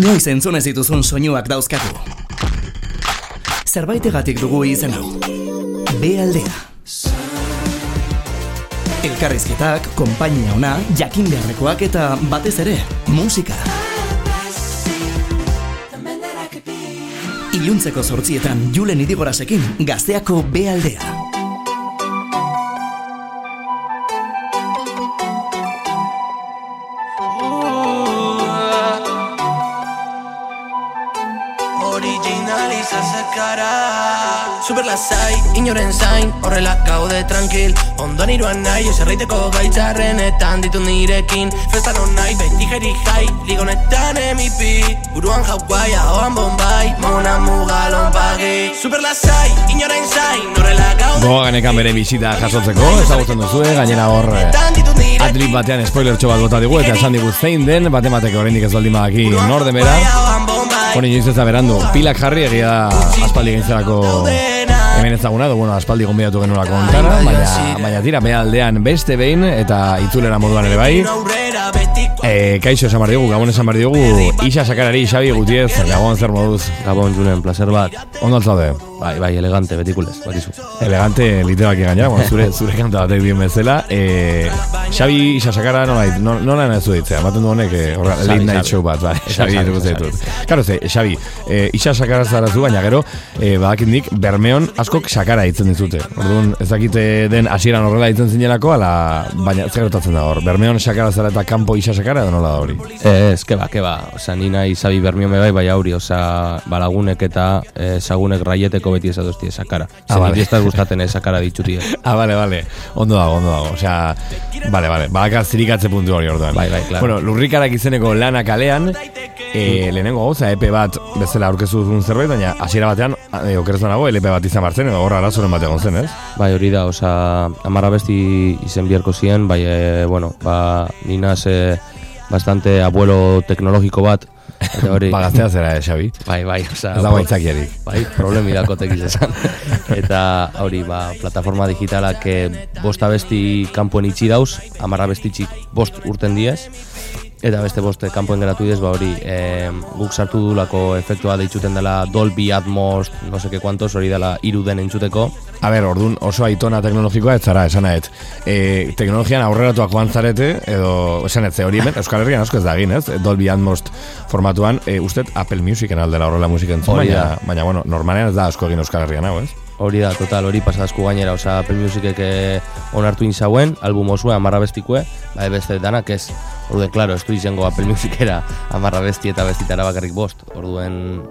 Inoiz 0.00 0.24
entzun 0.32 0.56
ez 0.56 0.62
dituzun 0.64 1.02
soinuak 1.04 1.44
dauzkagu. 1.50 1.90
Zerbaitegatik 3.68 4.38
dugu 4.40 4.62
izen 4.64 4.94
hau. 4.96 5.10
B 6.00 6.14
aldea. 6.22 6.54
Elkarrizketak, 9.04 9.90
konpainia 9.98 10.54
ona, 10.56 10.72
jakin 10.96 11.28
beharrekoak 11.28 11.84
eta 11.90 12.06
batez 12.32 12.56
ere, 12.64 12.78
musika. 13.12 13.58
Iluntzeko 17.60 18.00
sortzietan 18.00 18.70
Julen 18.72 19.04
Idigorasekin 19.04 19.84
gazteako 19.84 20.40
B 20.48 20.64
aldea. 20.72 21.29
Super 34.70 34.86
lasai, 34.86 35.34
inoren 35.58 35.90
zain, 35.90 36.28
horrela 36.46 36.76
gaude 36.86 37.24
tranquil. 37.26 37.72
Ondo 37.98 38.22
niruan 38.22 38.60
nahi, 38.62 38.84
eserreiteko 38.86 39.48
gaitzarrenetan 39.56 40.62
ditu 40.62 40.78
nirekin. 40.84 41.50
Festan 41.72 41.98
on 41.98 42.12
nahi, 42.14 42.36
beti 42.38 42.68
jeri 42.70 42.92
jai, 43.02 43.24
ligonetan 43.48 44.20
emipi 44.28 44.84
Buruan 45.14 45.42
jaukai, 45.42 45.90
ahoan 45.98 46.36
bombay, 46.36 46.92
mona 47.02 47.32
mugalon 47.42 48.12
pagi 48.14 48.70
Super 48.78 49.02
lasai, 49.02 49.50
inoren 49.74 50.06
zain, 50.06 50.46
horrela 50.54 50.92
gaude 51.00 51.26
Goa 51.26 51.42
ganekan 51.48 51.80
bere 51.80 51.94
bisita 51.96 52.36
jasotzeko, 52.38 52.92
ezagutzen 53.02 53.42
duzue, 53.42 53.74
gainera 53.74 54.06
hor 54.12 54.30
eh, 54.38 54.46
Adlib 55.26 55.50
batean 55.52 55.82
spoiler 55.90 56.14
bat 56.14 56.44
bota 56.46 56.62
digu 56.62 56.78
eta 56.78 56.94
esan 56.94 57.18
digu 57.18 57.32
zein 57.32 57.66
den, 57.66 57.90
bate 57.90 58.12
mateko 58.12 58.44
oraindik 58.44 58.70
ez 58.70 58.72
baldin 58.72 58.94
badaki 58.94 59.26
norde 59.34 59.74
bera. 59.74 59.98
Hori 60.94 61.10
inoiz 61.10 61.26
ez 61.28 61.36
da 61.36 61.44
berandu, 61.46 61.82
pilak 61.92 62.22
jarri 62.22 62.46
egia 62.46 62.72
aspaldi 63.26 63.58
gintzerako 63.58 64.00
hemen 65.00 65.14
ezaguna, 65.14 65.48
du, 65.48 65.56
bueno, 65.56 65.72
aspaldi 65.74 66.04
gonbidatu 66.04 66.42
genuela 66.44 66.66
kontara, 66.68 67.16
baina, 67.24 67.46
baina 67.80 68.02
tira, 68.04 68.20
beha 68.20 68.42
aldean 68.44 68.82
beste 68.84 69.16
behin 69.16 69.46
eta 69.48 69.98
itzulera 70.04 70.38
moduan 70.42 70.68
ere 70.68 70.76
bai. 70.76 70.92
E, 72.22 72.60
kaixo 72.62 72.86
esan 72.86 73.00
behar 73.00 73.14
diogu, 73.14 73.30
gabon 73.32 73.50
esan 73.52 73.66
behar 73.68 73.80
diogu, 73.80 74.30
isa 74.46 74.64
sakarari, 74.64 75.06
Xabi 75.08 75.32
Gutiez, 75.36 75.72
gabon 75.88 76.16
zer 76.16 76.32
moduz. 76.34 76.62
Gabon, 76.84 77.14
Julen, 77.16 77.42
placer 77.42 77.70
bat. 77.72 77.96
Ondo 78.20 78.40
altzaude? 78.40 78.72
Bai, 79.00 79.14
bai, 79.18 79.30
elegante, 79.40 79.78
betikulez, 79.80 80.18
batizu. 80.26 80.50
Elegante, 80.84 81.42
literak 81.44 81.78
gainera, 81.78 82.08
bueno, 82.12 82.26
zure, 82.28 82.50
zure 82.52 82.74
kanta 82.76 83.06
batek 83.06 83.22
dien 83.24 83.38
bezala. 83.40 83.78
E, 83.88 84.50
Xabi 84.92 85.36
isa 85.38 85.54
sakara 85.56 85.86
nola, 85.88 86.04
nola 86.20 86.66
nahi 86.68 86.82
ditzea, 86.84 87.22
baten 87.24 87.40
du 87.40 87.48
honek, 87.48 87.72
e, 87.72 87.94
horra, 87.96 88.18
late 88.28 88.44
night 88.44 88.68
show 88.68 88.82
bat, 88.84 89.00
bai, 89.00 89.14
Xabi 89.24 89.56
dugu 89.64 89.80
zaitut. 89.80 90.20
Karo 90.50 90.64
ze, 90.64 90.76
Xabi, 90.84 91.16
e, 91.48 91.62
isa 91.72 91.94
sakara 91.94 92.26
zarazu, 92.26 92.60
baina 92.66 92.82
gero, 92.84 93.00
e, 93.38 93.54
badakindik, 93.56 94.10
bermeon 94.20 94.68
askok 94.76 95.08
sakara 95.08 95.48
ditzen 95.48 95.72
dizute. 95.72 96.02
Orduan, 96.18 96.52
ez 96.60 96.68
dakite 96.68 97.06
den 97.32 97.48
hasieran 97.48 97.88
horrela 97.88 98.12
ditzen 98.12 98.28
zinelako, 98.28 98.74
ala, 98.76 98.92
baina 99.32 99.70
zer 99.70 99.86
gertatzen 99.86 100.18
da 100.18 100.26
hor, 100.28 100.42
bermeon 100.44 100.76
sakara 100.78 101.08
zara 101.10 101.32
eta 101.32 101.46
kanpo 101.48 101.78
isa 101.80 101.89
sakara 101.94 102.22
edo 102.24 102.30
nola 102.34 102.52
da 102.54 102.60
hori? 102.62 102.76
Ez, 103.04 103.44
keba, 103.44 103.68
keba, 103.72 103.94
oza, 104.16 104.34
nina 104.36 104.64
izabi 104.66 105.00
bermion 105.00 105.30
bai, 105.32 105.50
bai 105.52 105.66
auri, 105.72 105.94
oza, 105.96 106.60
balagunek 106.70 107.22
eta 107.28 107.46
e, 107.74 107.88
sagunek 108.00 108.42
raieteko 108.46 108.92
beti 108.96 109.12
ezadosti 109.12 109.50
sakara. 109.50 109.86
Ah, 110.08 110.14
Zer 110.14 110.22
vale. 110.24 110.40
ez 110.42 110.48
da 110.50 110.60
gustaten 110.64 111.06
sakara 111.08 111.40
ditxuti. 111.40 111.78
Ah, 112.10 112.14
vale, 112.16 112.34
vale. 112.34 112.64
Ondo 112.94 113.14
dago, 113.14 113.34
ondo 113.36 113.50
dago. 113.50 113.74
Osea, 113.74 114.14
vale, 114.72 114.88
vale. 114.88 115.08
Badaka 115.12 115.44
zirikatze 115.44 115.88
puntu 115.92 116.14
hori 116.16 116.28
orduan. 116.32 116.54
Bai, 116.54 116.68
bai, 116.70 116.80
claro. 116.88 117.04
Bueno, 117.04 117.20
lurrikarak 117.20 117.72
izeneko 117.76 118.14
lana 118.14 118.42
kalean, 118.44 118.90
e, 119.52 119.90
lehenengo 119.92 120.24
gauza, 120.24 120.50
EP 120.50 120.64
bat 120.72 120.96
bezala 121.20 121.50
aurkezu 121.52 121.84
duzun 121.84 122.02
zerbait, 122.02 122.30
baina 122.30 122.54
hasiera 122.58 122.90
batean, 122.94 123.14
e, 123.32 123.56
okerez 123.58 123.80
nago, 123.84 124.08
LP 124.10 124.32
bat 124.32 124.46
izan 124.46 124.64
bartzen, 124.64 124.90
edo 124.90 125.00
horra 125.04 125.20
arazoren 125.20 125.52
bat 125.52 125.62
egon 125.66 125.80
zen, 125.80 126.00
ez? 126.02 126.08
Bai, 126.40 126.52
hori 126.56 126.70
da, 126.72 126.86
oza, 126.90 127.12
amarra 127.66 127.92
besti 127.94 128.18
izen 128.66 128.90
biharko 128.90 129.14
ziren, 129.14 129.46
bai, 129.50 129.62
e, 129.64 130.04
bueno, 130.10 130.34
ba, 130.44 130.88
nina 131.06 131.36
ze 131.36 131.78
bastante 132.30 132.80
abuelo 132.82 133.42
teknologiko 133.46 134.02
bat, 134.06 134.26
eta 134.60 134.92
hori... 134.92 135.10
Ba, 135.14 135.22
gaztea 135.26 135.48
zera, 135.48 135.72
eh, 135.76 135.82
Xabi? 135.82 136.10
Bai, 136.26 136.42
bai, 136.44 136.60
oza... 136.70 136.94
Ez 136.96 137.04
dago 137.06 137.18
aitzakiarik. 137.22 137.78
Bai, 137.86 138.04
problemi 138.16 138.54
dako 138.54 138.76
tekiz 138.80 139.00
esan. 139.10 139.34
Eta 139.96 140.20
hori, 140.62 140.82
ba, 140.86 141.08
plataforma 141.20 141.68
digitalak 141.70 142.26
eh, 142.30 142.68
bost 142.82 143.02
abesti 143.02 143.42
kanpoen 143.74 144.10
itxi 144.10 144.30
dauz, 144.30 144.60
amarra 144.78 145.08
abestitxik 145.10 145.74
bost 145.74 146.02
urten 146.06 146.38
diez, 146.38 146.66
eta 147.42 147.60
beste 147.64 147.80
bost 147.80 148.02
eh, 148.04 148.10
kanpoen 148.12 148.42
geratu 148.42 148.66
diez, 148.66 148.78
ba 148.82 148.92
hori, 148.94 149.10
eh, 149.22 149.70
guk 149.96 150.12
sartu 150.12 150.40
dulako 150.50 150.96
efektua 150.98 151.36
deitzuten 151.40 151.74
dela 151.76 152.04
Dolby 152.12 152.50
Atmos, 152.52 153.10
no 153.30 153.40
seke 153.40 153.60
kuantos, 153.60 153.94
hori 153.96 154.10
dela 154.12 154.34
iruden 154.42 154.82
entzuteko. 154.82 155.28
A 155.60 155.70
ber, 155.72 155.86
orduan 155.88 156.16
oso 156.24 156.44
aitona 156.44 156.82
teknologikoa 156.84 157.38
ez 157.38 157.44
zara, 157.44 157.64
esan 157.68 157.86
nahet. 157.88 158.10
E, 158.44 158.92
teknologian 158.96 159.44
aurreratuak 159.46 159.92
joan 159.92 160.12
zarete, 160.12 160.52
edo, 160.68 160.92
esan 161.28 161.48
ez, 161.48 161.54
hori 161.64 161.80
hemen, 161.80 161.96
Euskal 162.00 162.24
Herrian 162.24 162.44
asko 162.44 162.60
ez 162.60 162.64
da 162.66 162.76
egin, 162.76 162.92
ez? 162.96 163.06
Dolby 163.24 163.48
Atmos 163.48 163.82
formatuan, 164.28 164.80
e, 164.86 165.00
usted 165.00 165.32
Apple 165.34 165.62
Musicen 165.64 165.98
aldela 165.98 166.28
horrela 166.28 166.48
musika 166.48 166.76
entzun, 166.76 167.00
baina, 167.00 167.32
baina, 167.46 167.64
bueno, 167.64 167.84
normalean 167.86 168.30
ez 168.30 168.36
da 168.36 168.50
asko 168.52 168.68
egin 168.68 168.84
Euskal 168.84 169.08
Herrian, 169.08 169.28
hau, 169.28 169.40
ez? 169.40 169.69
Hori 169.80 170.02
da, 170.02 170.10
total, 170.12 170.44
hori 170.44 170.60
pasadazku 170.60 171.06
gainera, 171.06 171.32
oza, 171.32 171.54
Apple 171.62 171.78
Musicek 171.80 172.18
eh, 172.20 172.60
onartu 172.92 173.24
inzauen, 173.24 173.72
album 173.80 174.10
osua, 174.12 174.34
amarra 174.36 174.58
bestikue, 174.60 175.06
bai 175.32 175.46
beste 175.48 175.78
danak 175.80 176.10
ez. 176.12 176.26
Orduen, 176.68 176.90
klaro, 176.92 177.16
ez 177.16 177.24
du 177.24 177.32
izango 177.32 177.64
Apple 177.64 177.88
Musicera 177.88 178.42
amarra 178.76 179.00
besti 179.00 179.32
eta 179.32 179.46
bestitara 179.48 179.86
bakarrik 179.88 180.12
bost. 180.12 180.44
Orduen, 180.52 181.22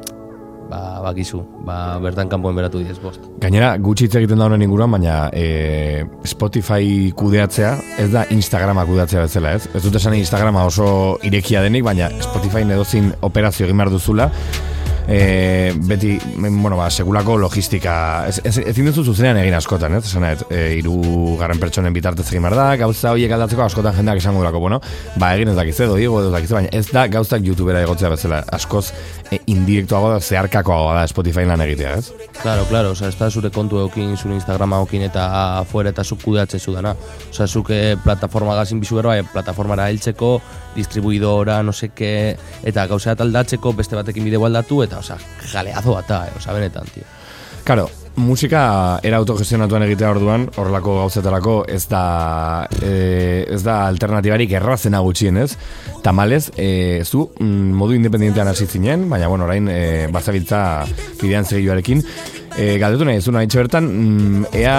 ba, 0.70 0.80
bakizu, 1.04 1.44
ba, 1.66 2.00
bertan 2.02 2.30
kanpoen 2.32 2.58
beratu 2.58 2.82
diez 2.82 2.98
bost. 3.04 3.22
Gainera, 3.44 3.76
gutxi 3.78 4.08
hitz 4.08 4.16
egiten 4.18 4.42
da 4.42 4.50
honen 4.50 4.66
inguruan, 4.66 4.98
baina 4.98 5.20
e, 5.30 6.08
Spotify 6.26 7.12
kudeatzea, 7.18 7.76
ez 8.02 8.10
da 8.14 8.26
Instagrama 8.34 8.88
kudeatzea 8.90 9.28
bezala, 9.28 9.54
ez? 9.60 9.70
Ez 9.78 9.84
dut 9.86 10.02
esan 10.02 10.18
Instagrama 10.18 10.66
oso 10.66 11.20
irekia 11.22 11.62
denik, 11.66 11.86
baina 11.86 12.10
Spotify 12.18 12.66
edozin 12.66 13.14
operazio 13.30 13.70
egin 13.70 13.78
behar 13.78 13.94
duzula, 13.94 14.30
e, 15.10 15.74
beti, 15.76 16.20
bueno, 16.38 16.78
ba, 16.78 16.90
segulako 16.90 17.38
logistika, 17.38 18.28
ez, 18.30 18.40
ez, 18.46 18.60
ezin 18.70 18.86
duzu 18.90 19.04
zuzenean 19.10 19.40
egin 19.42 19.56
askotan, 19.58 19.96
ez? 19.98 20.04
Esan 20.06 20.22
nahet, 20.26 20.44
e, 20.54 20.62
iru 20.78 21.00
garren 21.40 21.60
pertsonen 21.62 21.96
bitartez 21.96 22.28
egin 22.30 22.46
behar 22.46 22.56
da, 22.60 22.68
gauza 22.78 23.16
horiek 23.16 23.34
aldatzeko 23.34 23.66
askotan 23.66 23.98
jendeak 23.98 24.22
esango 24.22 24.44
durako, 24.44 24.62
bueno, 24.62 24.80
ba, 25.18 25.34
egin 25.34 25.50
ez 25.50 25.58
dakiz 25.58 25.80
edo, 25.80 25.98
digo, 25.98 26.20
edo 26.22 26.30
dakiz, 26.36 26.52
baina 26.54 26.70
ez 26.78 26.86
da 26.94 27.08
gauzak 27.10 27.46
YouTubera 27.50 27.82
egotzea 27.88 28.14
bezala, 28.14 28.44
askoz 28.54 28.92
e, 29.32 29.42
indirektuago 29.50 30.14
da, 30.14 30.22
zeharkakoago 30.22 30.94
da 30.94 31.08
Spotify 31.10 31.48
lan 31.50 31.66
egitea, 31.66 31.96
ez? 31.98 32.30
Claro, 32.44 32.70
claro, 32.70 32.94
oza, 32.94 33.10
ez 33.10 33.18
da 33.18 33.32
zure 33.34 33.50
kontu 33.50 33.82
eukin, 33.82 34.14
zure 34.18 34.38
Instagrama 34.38 34.78
eukin 34.84 35.08
eta 35.10 35.26
afuera 35.60 35.90
eta 35.90 36.06
zuk 36.06 36.22
kudeatze 36.24 36.60
zu 36.60 36.76
dana. 36.76 36.94
Oza, 37.32 37.48
zuk 37.48 37.74
eh, 37.74 37.98
plataforma 38.04 38.56
gazin 38.62 38.80
bizu 38.80 39.02
berba, 39.02 39.18
eh, 39.18 39.26
plataformara 39.34 39.90
heltzeko, 39.90 40.36
distribuidora, 40.80 41.62
no 41.64 41.76
seke, 41.76 42.12
eta 42.64 42.88
gauzea 42.90 43.18
aldatzeko 43.20 43.76
beste 43.78 44.00
batekin 44.00 44.26
bideo 44.28 44.46
aldatu, 44.50 44.84
eta, 44.88 45.04
oza, 45.04 45.20
jaleazo 45.52 46.00
bat 46.00 46.14
eh, 46.18 46.38
oza, 46.40 46.56
benetan, 46.56 46.94
tio. 46.94 47.08
Claro, 47.68 47.90
musika 48.20 49.00
era 49.04 49.18
autogestionatuan 49.22 49.84
egitea 49.86 50.12
orduan, 50.16 50.48
horrelako 50.58 50.96
gauzetarako 51.04 51.54
ez 51.70 51.84
da 51.92 52.04
e, 52.82 53.46
ez 53.56 53.62
da 53.64 53.82
alternatibarik 53.88 54.54
errazena 54.60 55.02
gutxien, 55.06 55.38
ez? 55.44 55.54
Tamalez, 56.04 56.50
e, 56.58 57.04
zu 57.06 57.30
mm, 57.40 57.78
modu 57.80 57.96
independentean 57.98 58.52
hasi 58.52 58.68
zinen, 58.68 59.08
baina 59.10 59.30
bueno, 59.32 59.48
orain 59.48 59.70
e, 59.72 60.08
bazabiltza 60.12 60.62
bidean 61.22 61.46
segioarekin. 61.46 62.04
E, 62.58 62.78
galdetu 62.82 63.06
nahi, 63.08 63.22
zuna 63.22 63.44
itxe 63.46 63.60
bertan, 63.62 63.86
mm, 63.88 64.50
ea 64.58 64.78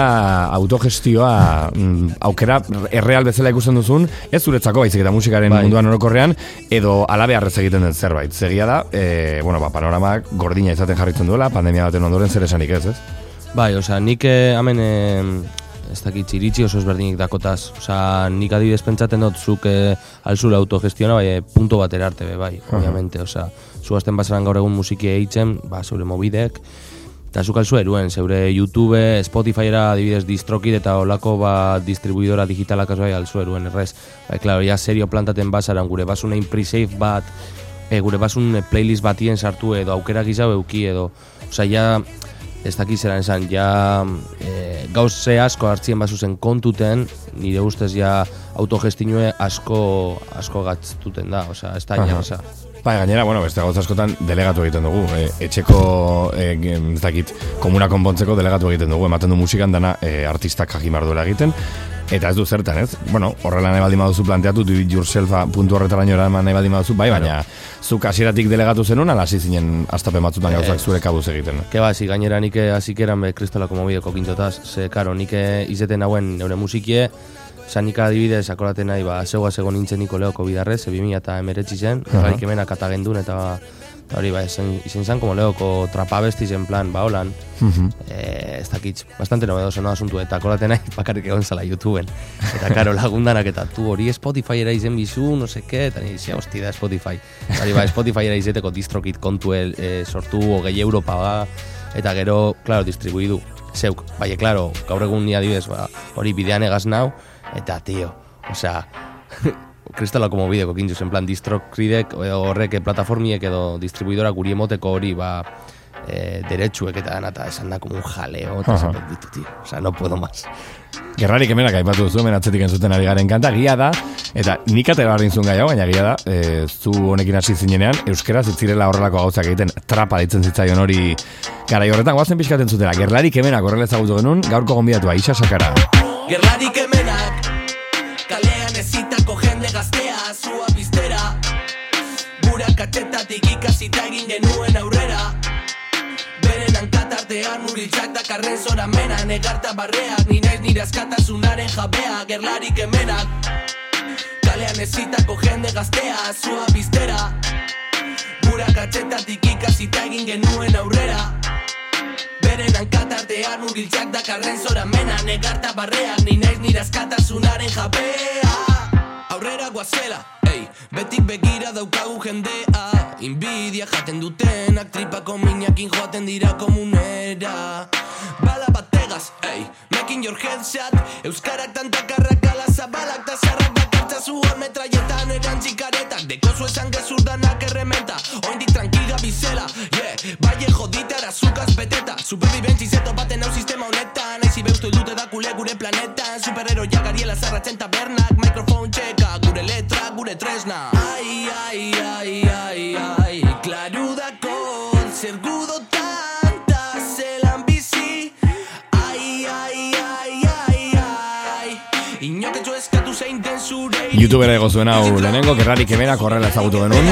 autogestioa 0.57 1.71
mm, 1.71 2.17
aukera 2.27 2.59
erreal 2.91 3.25
bezala 3.27 3.53
ikusten 3.53 3.79
duzun, 3.79 4.07
ez 4.31 4.41
zuretzako 4.43 4.83
baizik 4.85 5.01
eta 5.01 5.13
musikaren 5.15 5.53
Bai. 5.53 5.63
munduan 5.63 5.89
orokorrean, 5.89 6.35
edo 6.69 7.01
alabearrez 7.09 7.55
egiten 7.63 7.87
den 7.87 7.93
zerbait. 7.93 8.33
Segia 8.33 8.67
da, 8.69 8.83
e, 8.91 9.39
bueno, 9.43 9.59
ba, 9.63 9.71
panoramak 9.73 10.29
gordina 10.37 10.75
izaten 10.75 10.99
jarritzen 10.99 11.27
duela, 11.27 11.49
pandemia 11.49 11.89
baten 11.89 12.03
ondoren 12.09 12.29
zer 12.29 12.45
esanik 12.49 12.75
ez, 12.77 12.85
ez? 12.93 12.97
Bai, 13.55 13.73
osea, 13.75 13.99
nik 13.99 14.23
eh, 14.23 14.53
hemen 14.55 14.79
eh, 14.79 15.23
ez 15.91 15.99
dakit 16.05 16.31
iritsi 16.37 16.63
oso 16.63 16.79
ezberdinik 16.79 17.17
dakotaz. 17.19 17.71
Osea, 17.77 18.29
nik 18.31 18.53
adibidez 18.55 18.81
pentsaten 18.85 19.25
dut 19.25 19.39
zuk 19.39 19.67
eh, 19.69 19.95
alzula 20.23 20.59
autogestiona, 20.61 21.17
bai, 21.19 21.27
eh, 21.35 21.41
punto 21.41 21.81
batera 21.81 22.07
arte 22.07 22.27
be, 22.27 22.37
bai, 22.39 22.53
obviamente. 22.71 23.21
Osea, 23.21 23.49
zu 23.83 23.97
azten 23.97 24.17
basaran 24.17 24.47
gaur 24.47 24.61
egun 24.61 24.73
musiki 24.75 25.11
eitzen, 25.11 25.57
ba, 25.69 25.83
zeure 25.83 26.07
mobidek, 26.07 26.61
eta 27.31 27.45
zuk 27.47 27.61
alzu 27.61 27.77
eruen, 27.79 28.09
zeure 28.11 28.49
YouTube, 28.51 28.99
Spotifyera 29.23 29.85
adibidez 29.93 30.25
distrokid 30.27 30.75
eta 30.81 30.97
olako 30.99 31.37
ba, 31.39 31.53
distribuidora 31.79 32.43
digitalak 32.45 32.91
bai 32.99 33.13
alzu 33.15 33.39
eruen, 33.39 33.69
errez. 33.71 33.93
Bai, 34.27 34.39
klaro, 34.43 34.65
ja 34.67 34.75
serio 34.77 35.07
plantaten 35.07 35.51
basaran, 35.51 35.87
gure 35.87 36.03
basunein 36.03 36.43
pre-save 36.43 36.99
bat, 36.99 37.23
e, 37.89 38.01
gure 38.03 38.19
basun 38.19 38.57
eh, 38.59 38.63
playlist 38.67 39.03
batien 39.03 39.37
sartu 39.37 39.75
edo 39.79 39.93
aukera 39.95 40.25
gizau 40.27 40.49
euki 40.57 40.83
edo, 40.91 41.07
osea, 41.47 41.69
ja, 41.71 41.85
ez 42.67 42.75
dakiz 42.75 42.99
zelan 42.99 43.23
esan, 43.23 43.47
ja 43.49 43.69
e, 44.43 44.83
gauze 44.91 45.37
asko 45.39 45.71
hartzien 45.71 46.03
bazuzen 46.03 46.35
kontuten, 46.35 47.07
nire 47.39 47.63
ustez 47.63 47.93
ja 47.95 48.25
autogestinue 48.59 49.31
asko 49.39 49.79
asko 50.35 50.65
gatztuten 50.67 51.31
da, 51.31 51.45
osea, 51.55 51.77
ez 51.79 51.87
da 51.87 52.03
Aha. 52.03 52.43
Bai, 52.83 52.97
gainera, 52.97 53.23
bueno, 53.23 53.43
beste 53.43 53.61
gauza 53.61 53.83
askotan 53.83 54.15
delegatu 54.25 54.63
egiten 54.65 54.87
dugu. 54.87 55.03
E, 55.13 55.27
etxeko, 55.45 55.81
e, 56.33 56.47
ez 56.95 57.01
dakit, 57.01 57.29
komuna 57.61 57.85
konpontzeko 57.91 58.33
delegatu 58.39 58.71
egiten 58.71 58.89
dugu. 58.89 59.05
Ematen 59.05 59.29
du 59.29 59.37
musikan 59.37 59.71
dana 59.71 59.93
e, 60.01 60.25
artistak 60.25 60.73
jakimar 60.73 61.05
duela 61.05 61.27
egiten. 61.27 61.53
Eta 62.11 62.31
ez 62.33 62.35
du 62.35 62.43
zertan, 62.43 62.79
ez? 62.81 62.97
Bueno, 63.11 63.29
horrela 63.45 63.69
nahi 63.71 63.83
baldin 63.83 64.01
baduzu 64.01 64.25
planteatu, 64.27 64.65
do 64.67 64.73
it 64.81 64.91
yourselfa 64.91 65.45
puntu 65.53 65.77
horretaraino 65.77 66.17
eraman 66.17 66.43
nahi 66.43 66.57
baldin 66.57 66.73
baduzu, 66.75 66.95
bai, 66.97 67.07
baina 67.13 67.37
zuk 67.85 68.07
hasieratik 68.09 68.49
delegatu 68.51 68.83
zenun, 68.83 69.13
ala 69.13 69.23
hasi 69.23 69.39
zinen 69.39 69.85
astapen 69.87 70.25
batzutan 70.25 70.57
gauzak 70.57 70.81
zure 70.81 70.99
kabuz 70.99 71.27
egiten. 71.31 71.61
Ke 71.71 71.79
ba, 71.79 71.93
si 71.93 72.09
gainera 72.09 72.41
nik 72.43 72.57
hasikeran 72.57 73.21
be 73.21 73.31
kristala 73.37 73.69
como 73.71 73.85
bideko 73.87 74.11
kintzotaz, 74.11 74.57
ze 74.65 74.89
karo, 74.89 75.13
nik 75.15 75.31
izeten 75.69 76.03
hauen 76.03 76.33
neure 76.41 76.57
musikie, 76.59 77.07
Osa, 77.71 77.79
nik 77.79 78.01
adibidez, 78.03 78.49
akoraten 78.51 78.89
nahi, 78.91 79.03
ba, 79.07 79.21
zegoa 79.23 79.47
zegoen 79.47 79.77
nintzen 79.77 80.01
niko 80.03 80.17
leoko 80.19 80.43
bidarrez, 80.43 80.81
2000 80.89 81.15
eta 81.21 81.37
emeretzi 81.39 81.77
zen, 81.77 82.01
uh 82.03 82.17
-huh. 82.19 82.33
kemenak 82.35 82.71
atagendun, 82.75 83.15
eta 83.21 83.35
hori, 84.19 84.31
ba, 84.35 84.41
izen, 84.43 84.73
izen 84.83 85.05
zan, 85.05 85.21
como 85.21 85.35
leoko 85.39 85.87
trapabesti 85.93 86.47
zen 86.47 86.65
plan, 86.65 86.91
ba, 86.91 87.05
holan. 87.07 87.31
Uh 87.61 87.69
-huh. 87.69 87.87
e, 88.09 88.59
ez 88.59 88.69
dakit, 88.69 89.05
bastante 89.17 89.47
nobedo 89.47 89.71
zen 89.71 89.85
asuntu, 89.85 90.19
eta 90.19 90.41
kolate 90.41 90.67
nahi, 90.67 90.81
bakarrik 90.99 91.25
egon 91.25 91.43
zala 91.43 91.63
YouTubeen. 91.63 92.11
Eta, 92.55 92.73
karo, 92.73 92.91
lagundanak, 92.91 93.45
eta 93.45 93.65
tu 93.65 93.87
hori 93.89 94.11
Spotify 94.11 94.59
era 94.59 94.73
izen 94.73 94.97
bizu, 94.97 95.37
no 95.37 95.47
se 95.47 95.61
qué, 95.61 95.87
eta 95.87 96.01
nire, 96.01 96.33
hosti 96.33 96.59
da 96.59 96.73
Spotify. 96.73 97.17
Eta, 97.47 97.73
ba, 97.73 97.87
Spotify 97.87 98.25
era 98.25 98.35
izeteko 98.35 98.71
distrokit 98.71 99.17
kontu 99.17 99.53
e, 99.53 100.03
sortu, 100.05 100.57
o 100.57 100.61
gehi 100.61 100.81
Europa, 100.81 101.15
ba, 101.15 101.47
eta 101.95 102.13
gero, 102.13 102.53
claro, 102.65 102.83
distribuidu. 102.83 103.41
Zeuk, 103.73 104.03
bai, 104.19 104.35
claro, 104.35 104.73
gaur 104.89 105.01
egun 105.03 105.25
ni 105.25 105.35
adibidez, 105.35 105.67
ba, 105.67 105.87
hori 106.15 106.33
bidean 106.33 106.63
egaz 106.63 106.85
nau, 106.85 107.13
eta, 107.55 107.79
tio, 107.79 108.13
osea, 108.49 108.79
kristala 109.95 110.29
como 110.33 110.49
bideko 110.49 110.75
kintzuz, 110.75 111.01
en 111.01 111.09
plan 111.09 111.25
distrokridek 111.25 112.15
horrek 112.15 112.81
plataformiek 112.83 113.43
edo 113.43 113.77
distribuidora 113.81 114.31
guri 114.35 114.55
emoteko 114.57 114.97
hori 114.97 115.13
ba 115.17 115.33
e, 116.07 116.41
derechuek 116.47 116.97
eta 117.01 117.19
eta 117.29 117.47
esan 117.47 117.69
da 117.69 117.79
como 117.79 117.95
un 117.95 118.01
jaleo 118.01 118.61
eta 118.61 118.75
esan 118.75 118.95
ditu, 119.09 119.27
tío, 119.33 119.47
o 119.63 119.65
sea, 119.65 119.81
no 119.81 119.91
puedo 119.91 120.17
más. 120.17 120.45
Gerrari 121.17 121.47
kemenak 121.47 121.75
aipatu 121.75 122.07
duzu, 122.07 122.21
hemen 122.21 122.33
atzetik 122.33 122.63
entzuten 122.65 122.93
ari 122.95 123.05
garen 123.05 123.27
kanta, 123.27 123.51
gia 123.51 123.75
da, 123.75 123.91
eta 124.33 124.57
nik 124.71 124.89
atera 124.89 125.11
barri 125.11 125.29
zuen 125.29 125.47
gaiago, 125.47 125.69
baina 125.69 125.85
gia 125.87 126.03
da, 126.03 126.15
e, 126.25 126.65
zu 126.67 126.93
honekin 127.13 127.35
hasi 127.35 127.55
zinenean, 127.55 127.95
euskera 128.07 128.43
zitzirela 128.43 128.87
horrelako 128.89 129.25
gauzak 129.25 129.51
egiten, 129.51 129.71
trapa 129.87 130.21
ditzen 130.23 130.43
zitzaion 130.43 130.79
hori 130.79 131.15
gara 131.69 131.87
horretan, 131.87 132.15
guazen 132.15 132.39
pixkaten 132.39 132.69
zutela, 132.69 132.95
gerlari 132.97 133.31
kemenak 133.31 133.63
horrela 133.63 133.89
ezagutu 133.89 134.17
genuen, 134.19 134.43
gaurko 134.49 134.79
gonbidatua, 134.79 135.15
isa 135.19 135.35
sakara. 135.35 135.73
Gerlari 136.31 136.71
genuen 144.31 144.77
aurrera. 144.77 145.21
Beren 146.43 146.75
hankatartean 146.79 147.63
murgiltzak 147.65 148.13
da 148.15 148.23
karren 148.27 148.57
zora 148.57 148.87
mena 148.87 149.17
Negarta 149.25 149.73
barreak, 149.75 150.23
ni 150.29 150.39
naiz 150.45 150.59
nire 150.63 150.81
askatasunaren 150.85 151.69
jabea 151.75 152.23
Gerlarik 152.29 152.79
emenak 152.79 153.27
Kalean 154.45 154.79
ezitako 154.85 155.37
jende 155.43 155.71
gaztea 155.75 156.33
zua 156.33 156.65
piztera 156.73 157.19
Gura 158.47 158.67
katxetatik 158.75 159.45
ikasita 159.53 160.05
egin 160.09 160.25
genuen 160.27 160.75
aurrera. 160.75 161.21
Beren 162.41 162.75
hankatartean 162.75 163.61
murgiltzak 163.65 164.11
da 164.15 164.23
karren 164.27 164.59
zora 164.59 164.85
mena 164.85 165.17
Negarta 165.25 165.73
barreak, 165.77 166.23
ni 166.25 166.37
naiz 166.37 166.59
nire 166.59 166.85
askatasunaren 166.85 167.69
jabea 167.69 168.55
Aurrera 169.31 169.69
guazela, 169.69 170.23
ei, 170.51 170.67
betik 170.91 171.23
begira 171.23 171.71
daukagu 171.71 172.19
jendea. 172.23 172.83
Inbidia 173.19 173.85
jaten 173.85 174.19
dutenak 174.19 174.91
tripako 174.91 175.37
minakin 175.37 175.89
joaten 175.89 176.25
dira 176.25 176.53
komunera. 176.59 177.87
Bala 178.43 178.67
bategaz, 178.73 179.31
ei, 179.43 179.65
making 179.91 180.23
your 180.23 180.35
headshot 180.35 180.93
Euskarak 181.23 181.73
tantakarrak 181.73 182.45
ala 182.51 182.65
zabalak 182.67 183.25
ta 183.25 183.35
zarrak 184.01 184.09
bakartza 184.09 184.21
zuan 184.21 184.59
metraietan 184.59 185.31
erantzikaretak 185.31 186.27
Deko 186.27 186.65
esan 186.65 186.91
gezurdanak 186.91 187.63
errementa. 187.63 188.15
Oindik 188.49 188.71
tranquila 188.73 189.17
bizela, 189.21 189.65
yeah. 189.97 190.37
Baie 190.39 190.67
jodite 190.69 191.15
arazukaz 191.15 191.75
beteta. 191.75 192.15
Superviventzi 192.23 192.87
zeto 192.87 193.13
baten 193.13 193.43
hau 193.43 193.51
sistema 193.53 193.85
honetan. 193.85 194.41
Aizi 194.43 194.63
beustu 194.63 194.91
dute 194.91 195.15
da 195.15 195.27
kule 195.27 195.53
gure 195.57 195.75
planetan 195.75 196.39
Superhero 196.39 196.85
jagariela 196.85 197.35
zarratzen 197.35 197.77
tabernak 197.77 198.31
Microphone 198.37 198.91
checka, 198.91 199.39
gure 199.45 199.63
letra, 199.63 200.11
gure 200.15 200.35
tresna. 200.35 200.89
Ai, 200.93 201.47
ai, 201.67 201.91
ai, 201.93 202.43
ai, 202.49 202.95
ai 202.95 203.41
Klaru 203.63 204.15
dako, 204.15 204.91
zer 205.13 205.37
gudo 205.41 205.90
Youtubera 214.13 214.55
ego 214.55 214.69
zuen 214.69 214.89
hau 214.91 215.19
lehenengo, 215.19 215.55
kerrari 215.55 215.85
kemena, 215.87 216.17
korrela 216.19 216.49
ezagutu 216.51 216.81
genuen. 216.83 217.07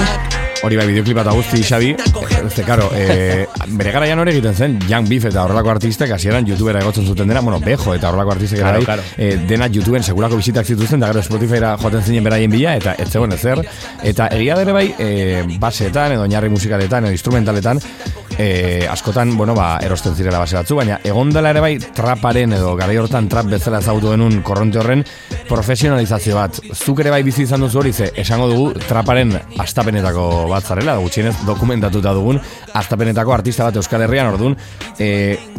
Hori 0.59 0.75
bai, 0.75 0.83
bideoklipa 0.89 1.23
eta 1.23 1.31
guzti, 1.31 1.61
Xabi. 1.63 1.93
Este, 2.43 2.65
karo, 2.67 2.89
e, 2.91 3.45
bere 3.79 3.93
garaian 3.95 4.19
hori 4.19 4.33
egiten 4.33 4.55
zen, 4.55 4.75
Young 4.89 5.07
Beef 5.07 5.29
eta 5.29 5.45
horrelako 5.45 5.71
artistek, 5.71 6.11
hasieran 6.11 6.47
Youtubera 6.49 6.81
egotzen 6.83 7.07
zuten 7.07 7.31
dena, 7.31 7.39
bueno, 7.39 7.61
Bejo 7.63 7.93
eta 7.95 8.09
horrelako 8.09 8.33
artistek 8.35 8.59
Claro, 8.59 8.81
bai, 8.81 8.85
claro. 8.85 9.05
e, 9.15 9.37
dena 9.47 9.69
YouTubeen 9.71 10.03
segurako 10.03 10.41
bizitak 10.41 10.67
zituzten, 10.67 10.99
da 10.99 11.13
gero 11.13 11.23
Spotifyra 11.23 11.77
joaten 11.79 12.03
zinen 12.03 12.27
beraien 12.27 12.51
bila, 12.51 12.75
eta 12.75 12.97
ez 12.99 13.07
zegoen 13.07 13.31
ezer. 13.31 13.63
Eta 14.03 14.27
egia 14.35 14.59
dere 14.59 14.75
bai, 14.75 14.89
e, 14.99 15.45
baseetan, 15.59 16.17
edo 16.17 16.27
oinarri 16.27 16.51
musikaletan, 16.51 17.07
edo 17.07 17.15
instrumentaletan, 17.15 17.79
e, 18.39 18.87
askotan, 18.89 19.35
bueno, 19.37 19.53
ba, 19.53 19.77
erosten 19.83 20.15
zirela 20.15 20.39
base 20.39 20.55
batzu, 20.55 20.77
baina 20.79 21.01
egon 21.03 21.33
dela 21.35 21.51
ere 21.51 21.59
bai, 21.59 21.73
traparen 21.77 22.55
edo 22.55 22.71
garai 22.79 22.95
hortan 22.97 23.27
trap 23.29 23.49
bezala 23.51 23.81
ezagutu 23.83 24.13
genuen 24.13 24.39
korronte 24.47 24.79
horren 24.79 25.03
profesionalizazio 25.49 26.37
bat. 26.39 26.61
Zuk 26.73 27.01
ere 27.03 27.11
bai 27.11 27.19
bizi 27.27 27.43
izan 27.43 27.65
duzu 27.65 27.81
hori, 27.81 27.91
ze 27.91 28.09
esango 28.23 28.47
dugu 28.47 28.85
traparen 28.87 29.35
astapenetako 29.59 30.29
bat 30.53 30.63
zarela, 30.63 30.95
gutxienez 31.03 31.35
dokumentatuta 31.45 32.13
dugun 32.15 32.39
astapenetako 32.79 33.35
artista 33.35 33.67
bat 33.67 33.81
Euskal 33.81 34.05
Herrian 34.07 34.31
orduan. 34.31 34.55
E, 34.97 35.09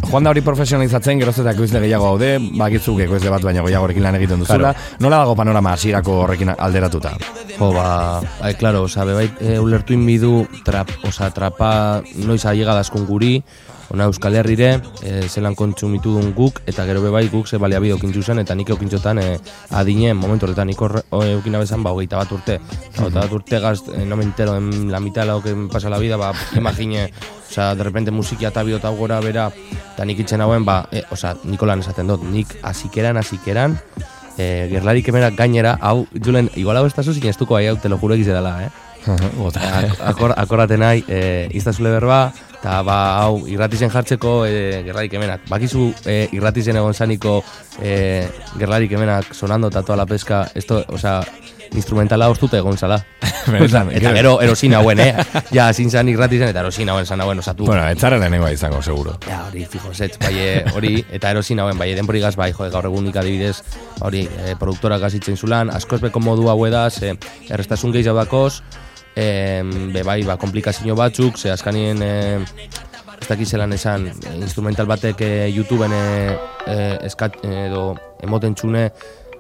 joan 0.09 0.25
da 0.25 0.33
hori 0.33 0.41
profesionalizatzen, 0.47 1.21
geroz 1.21 1.37
eta 1.43 1.53
ekoizle 1.53 1.85
gehiago 1.85 2.15
gaude, 2.15 2.33
bakitzuk 2.57 3.05
ekoizle 3.05 3.35
bat 3.35 3.45
baina 3.45 3.65
gehiagorekin 3.67 4.09
lan 4.09 4.19
egiten 4.23 4.41
duzula. 4.47 4.73
Nola 5.05 5.21
dago 5.27 5.37
panorama 5.37 5.75
hasierako 5.77 6.17
horrekin 6.25 6.55
alderatuta? 6.57 7.13
Jo, 7.59 7.73
ba, 7.77 7.87
bai, 8.41 8.55
claro, 8.57 8.87
oza, 8.89 9.05
bebai, 9.05 9.29
e, 9.41 9.59
ulertu 9.61 9.93
inbidu, 9.93 10.47
trap, 10.65 10.97
oza, 11.05 11.29
trapa, 11.35 12.01
noiz 12.25 12.41
aiega 12.49 12.70
dazkun 12.75 13.07
guri, 13.07 13.43
ona 13.91 14.05
Euskal 14.07 14.37
Herrire, 14.39 14.81
e, 15.03 15.23
zelan 15.29 15.57
kontsumitu 15.59 16.13
dun 16.15 16.33
guk, 16.35 16.61
eta 16.71 16.85
gero 16.87 17.03
bebai 17.03 17.29
guk 17.29 17.49
ze 17.49 17.59
baliabide 17.59 17.95
okintzu 17.95 18.23
zen, 18.23 18.39
eta 18.39 18.55
nik 18.55 18.71
okintzotan 18.71 19.19
e, 19.19 19.41
adine, 19.71 20.15
momentu 20.15 20.47
horretan, 20.47 20.69
nik 20.71 20.81
horre, 20.81 21.03
o, 21.11 21.25
eukina 21.25 21.59
bezan, 21.59 21.83
ba, 21.83 21.91
hogeita 21.91 22.21
bat 22.21 22.33
urte. 22.33 22.61
Eta 22.61 23.03
hogeita 23.03 23.21
bat 23.25 23.33
urte 23.33 23.59
gaz, 23.61 23.81
e, 23.91 24.05
no 24.07 24.17
me 24.17 24.25
entero, 24.25 24.57
en 24.57 24.91
la 24.93 25.01
mitad 25.01 25.27
lo 25.27 25.43
que 25.43 25.55
pasa 25.73 25.91
la 25.91 25.99
vida, 25.99 26.17
ba, 26.17 26.33
imagine, 26.55 27.11
Osa, 27.51 27.75
de 27.75 27.83
repente 27.83 28.13
musiki 28.13 28.45
eta 28.45 28.63
bihota 28.63 28.91
gora 28.95 29.19
bera, 29.19 29.49
eta 29.95 30.05
nik 30.07 30.21
itzen 30.23 30.41
hauen, 30.41 30.65
ba, 30.65 30.85
e, 30.93 31.03
osa, 31.11 31.35
nikolan 31.43 31.81
esaten 31.83 32.07
dut, 32.07 32.23
nik 32.23 32.47
azikeran, 32.63 33.17
azikeran, 33.19 33.75
e, 34.39 34.69
gerlarik 34.71 35.09
emenak 35.11 35.35
gainera, 35.35 35.73
hau, 35.83 36.07
julen, 36.15 36.47
igual 36.55 36.79
hau 36.79 36.87
ez 36.87 36.95
da 36.95 37.03
zuzin 37.03 37.27
estuko 37.27 37.55
bai, 37.59 37.67
hau, 37.67 37.75
te 37.77 37.89
lo 37.91 37.99
juro 37.99 38.15
egize 38.15 38.31
dela, 38.31 38.55
eh? 38.63 38.71
Ak- 39.59 39.99
akor, 40.13 40.35
akorraten 40.37 40.79
nahi, 40.79 41.03
e, 41.09 41.49
iztazule 41.59 41.91
berba, 41.91 42.31
eta 42.61 42.83
ba, 42.85 42.97
hau, 43.25 43.47
irratizen 43.49 43.89
jartzeko 43.89 44.45
e, 44.45 44.83
gerlarik 44.85 45.15
emenak. 45.17 45.47
Bakizu 45.49 45.87
e, 46.05 46.27
irratizen 46.37 46.77
egon 46.77 46.93
zaniko 46.93 47.39
e, 47.81 48.27
gerlarik 48.59 48.93
emenak 48.93 49.33
sonando 49.35 49.71
eta 49.73 49.83
toda 49.83 49.97
la 50.03 50.07
pesca, 50.07 50.45
esto, 50.55 50.85
o 50.89 50.99
sea, 50.99 51.23
instrumentala 51.73 52.29
hostute 52.29 52.59
egon 52.59 52.77
zala. 52.77 52.99
Benetan, 53.51 53.89
eta 53.97 54.13
gero 54.13 54.35
erosin 54.45 54.75
hauen, 54.77 55.01
eh? 55.01 55.15
Ja, 55.55 55.71
zin 55.73 55.89
zan 55.91 56.11
irratizen 56.13 56.53
eta 56.53 56.61
erosin 56.61 56.93
hauen 56.93 57.07
zan 57.07 57.25
hauen 57.25 57.41
osatu. 57.41 57.65
Bueno, 57.71 57.87
etzara 57.89 58.19
lehenengoa 58.21 58.53
izango, 58.53 58.83
seguro. 58.83 59.17
Ja, 59.25 59.41
hori, 59.47 59.65
fijo, 59.65 59.95
zetz, 59.95 60.19
bai, 60.21 60.35
eh, 60.37 60.61
hori, 60.77 60.93
eta 61.09 61.33
erosin 61.33 61.65
hauen, 61.65 61.81
bai, 61.81 61.95
denbori 61.97 62.21
gaz, 62.21 62.35
bai, 62.37 62.53
jode, 62.53 62.69
gaur 62.75 62.91
egunik 62.91 63.17
adibidez, 63.17 63.57
hori, 64.05 64.27
e, 64.29 64.55
produktora 64.61 65.01
gazitzen 65.01 65.41
zulan, 65.41 65.73
askoz 65.73 66.03
beko 66.05 66.21
modu 66.21 66.51
hau 66.53 66.61
edaz, 66.69 67.01
e, 67.03 67.17
errestasun 67.49 67.97
gehiago 67.97 68.21
dakoz, 68.21 68.61
e, 69.15 69.63
be, 69.93 70.03
bai, 70.07 70.23
ba, 70.25 70.37
komplikazio 70.41 70.97
batzuk, 70.99 71.39
ze 71.39 71.53
askanien, 71.53 72.03
e, 72.03 72.41
ez 73.21 73.29
dakit 73.29 73.49
zelan 73.49 73.73
esan, 73.77 74.09
instrumental 74.39 74.89
batek 74.91 75.21
e, 75.27 75.33
YouTubeen 75.55 75.95
e, 75.95 76.77
eskat, 77.09 77.41
edo 77.45 77.95
emoten 78.25 78.57
txune, 78.57 78.89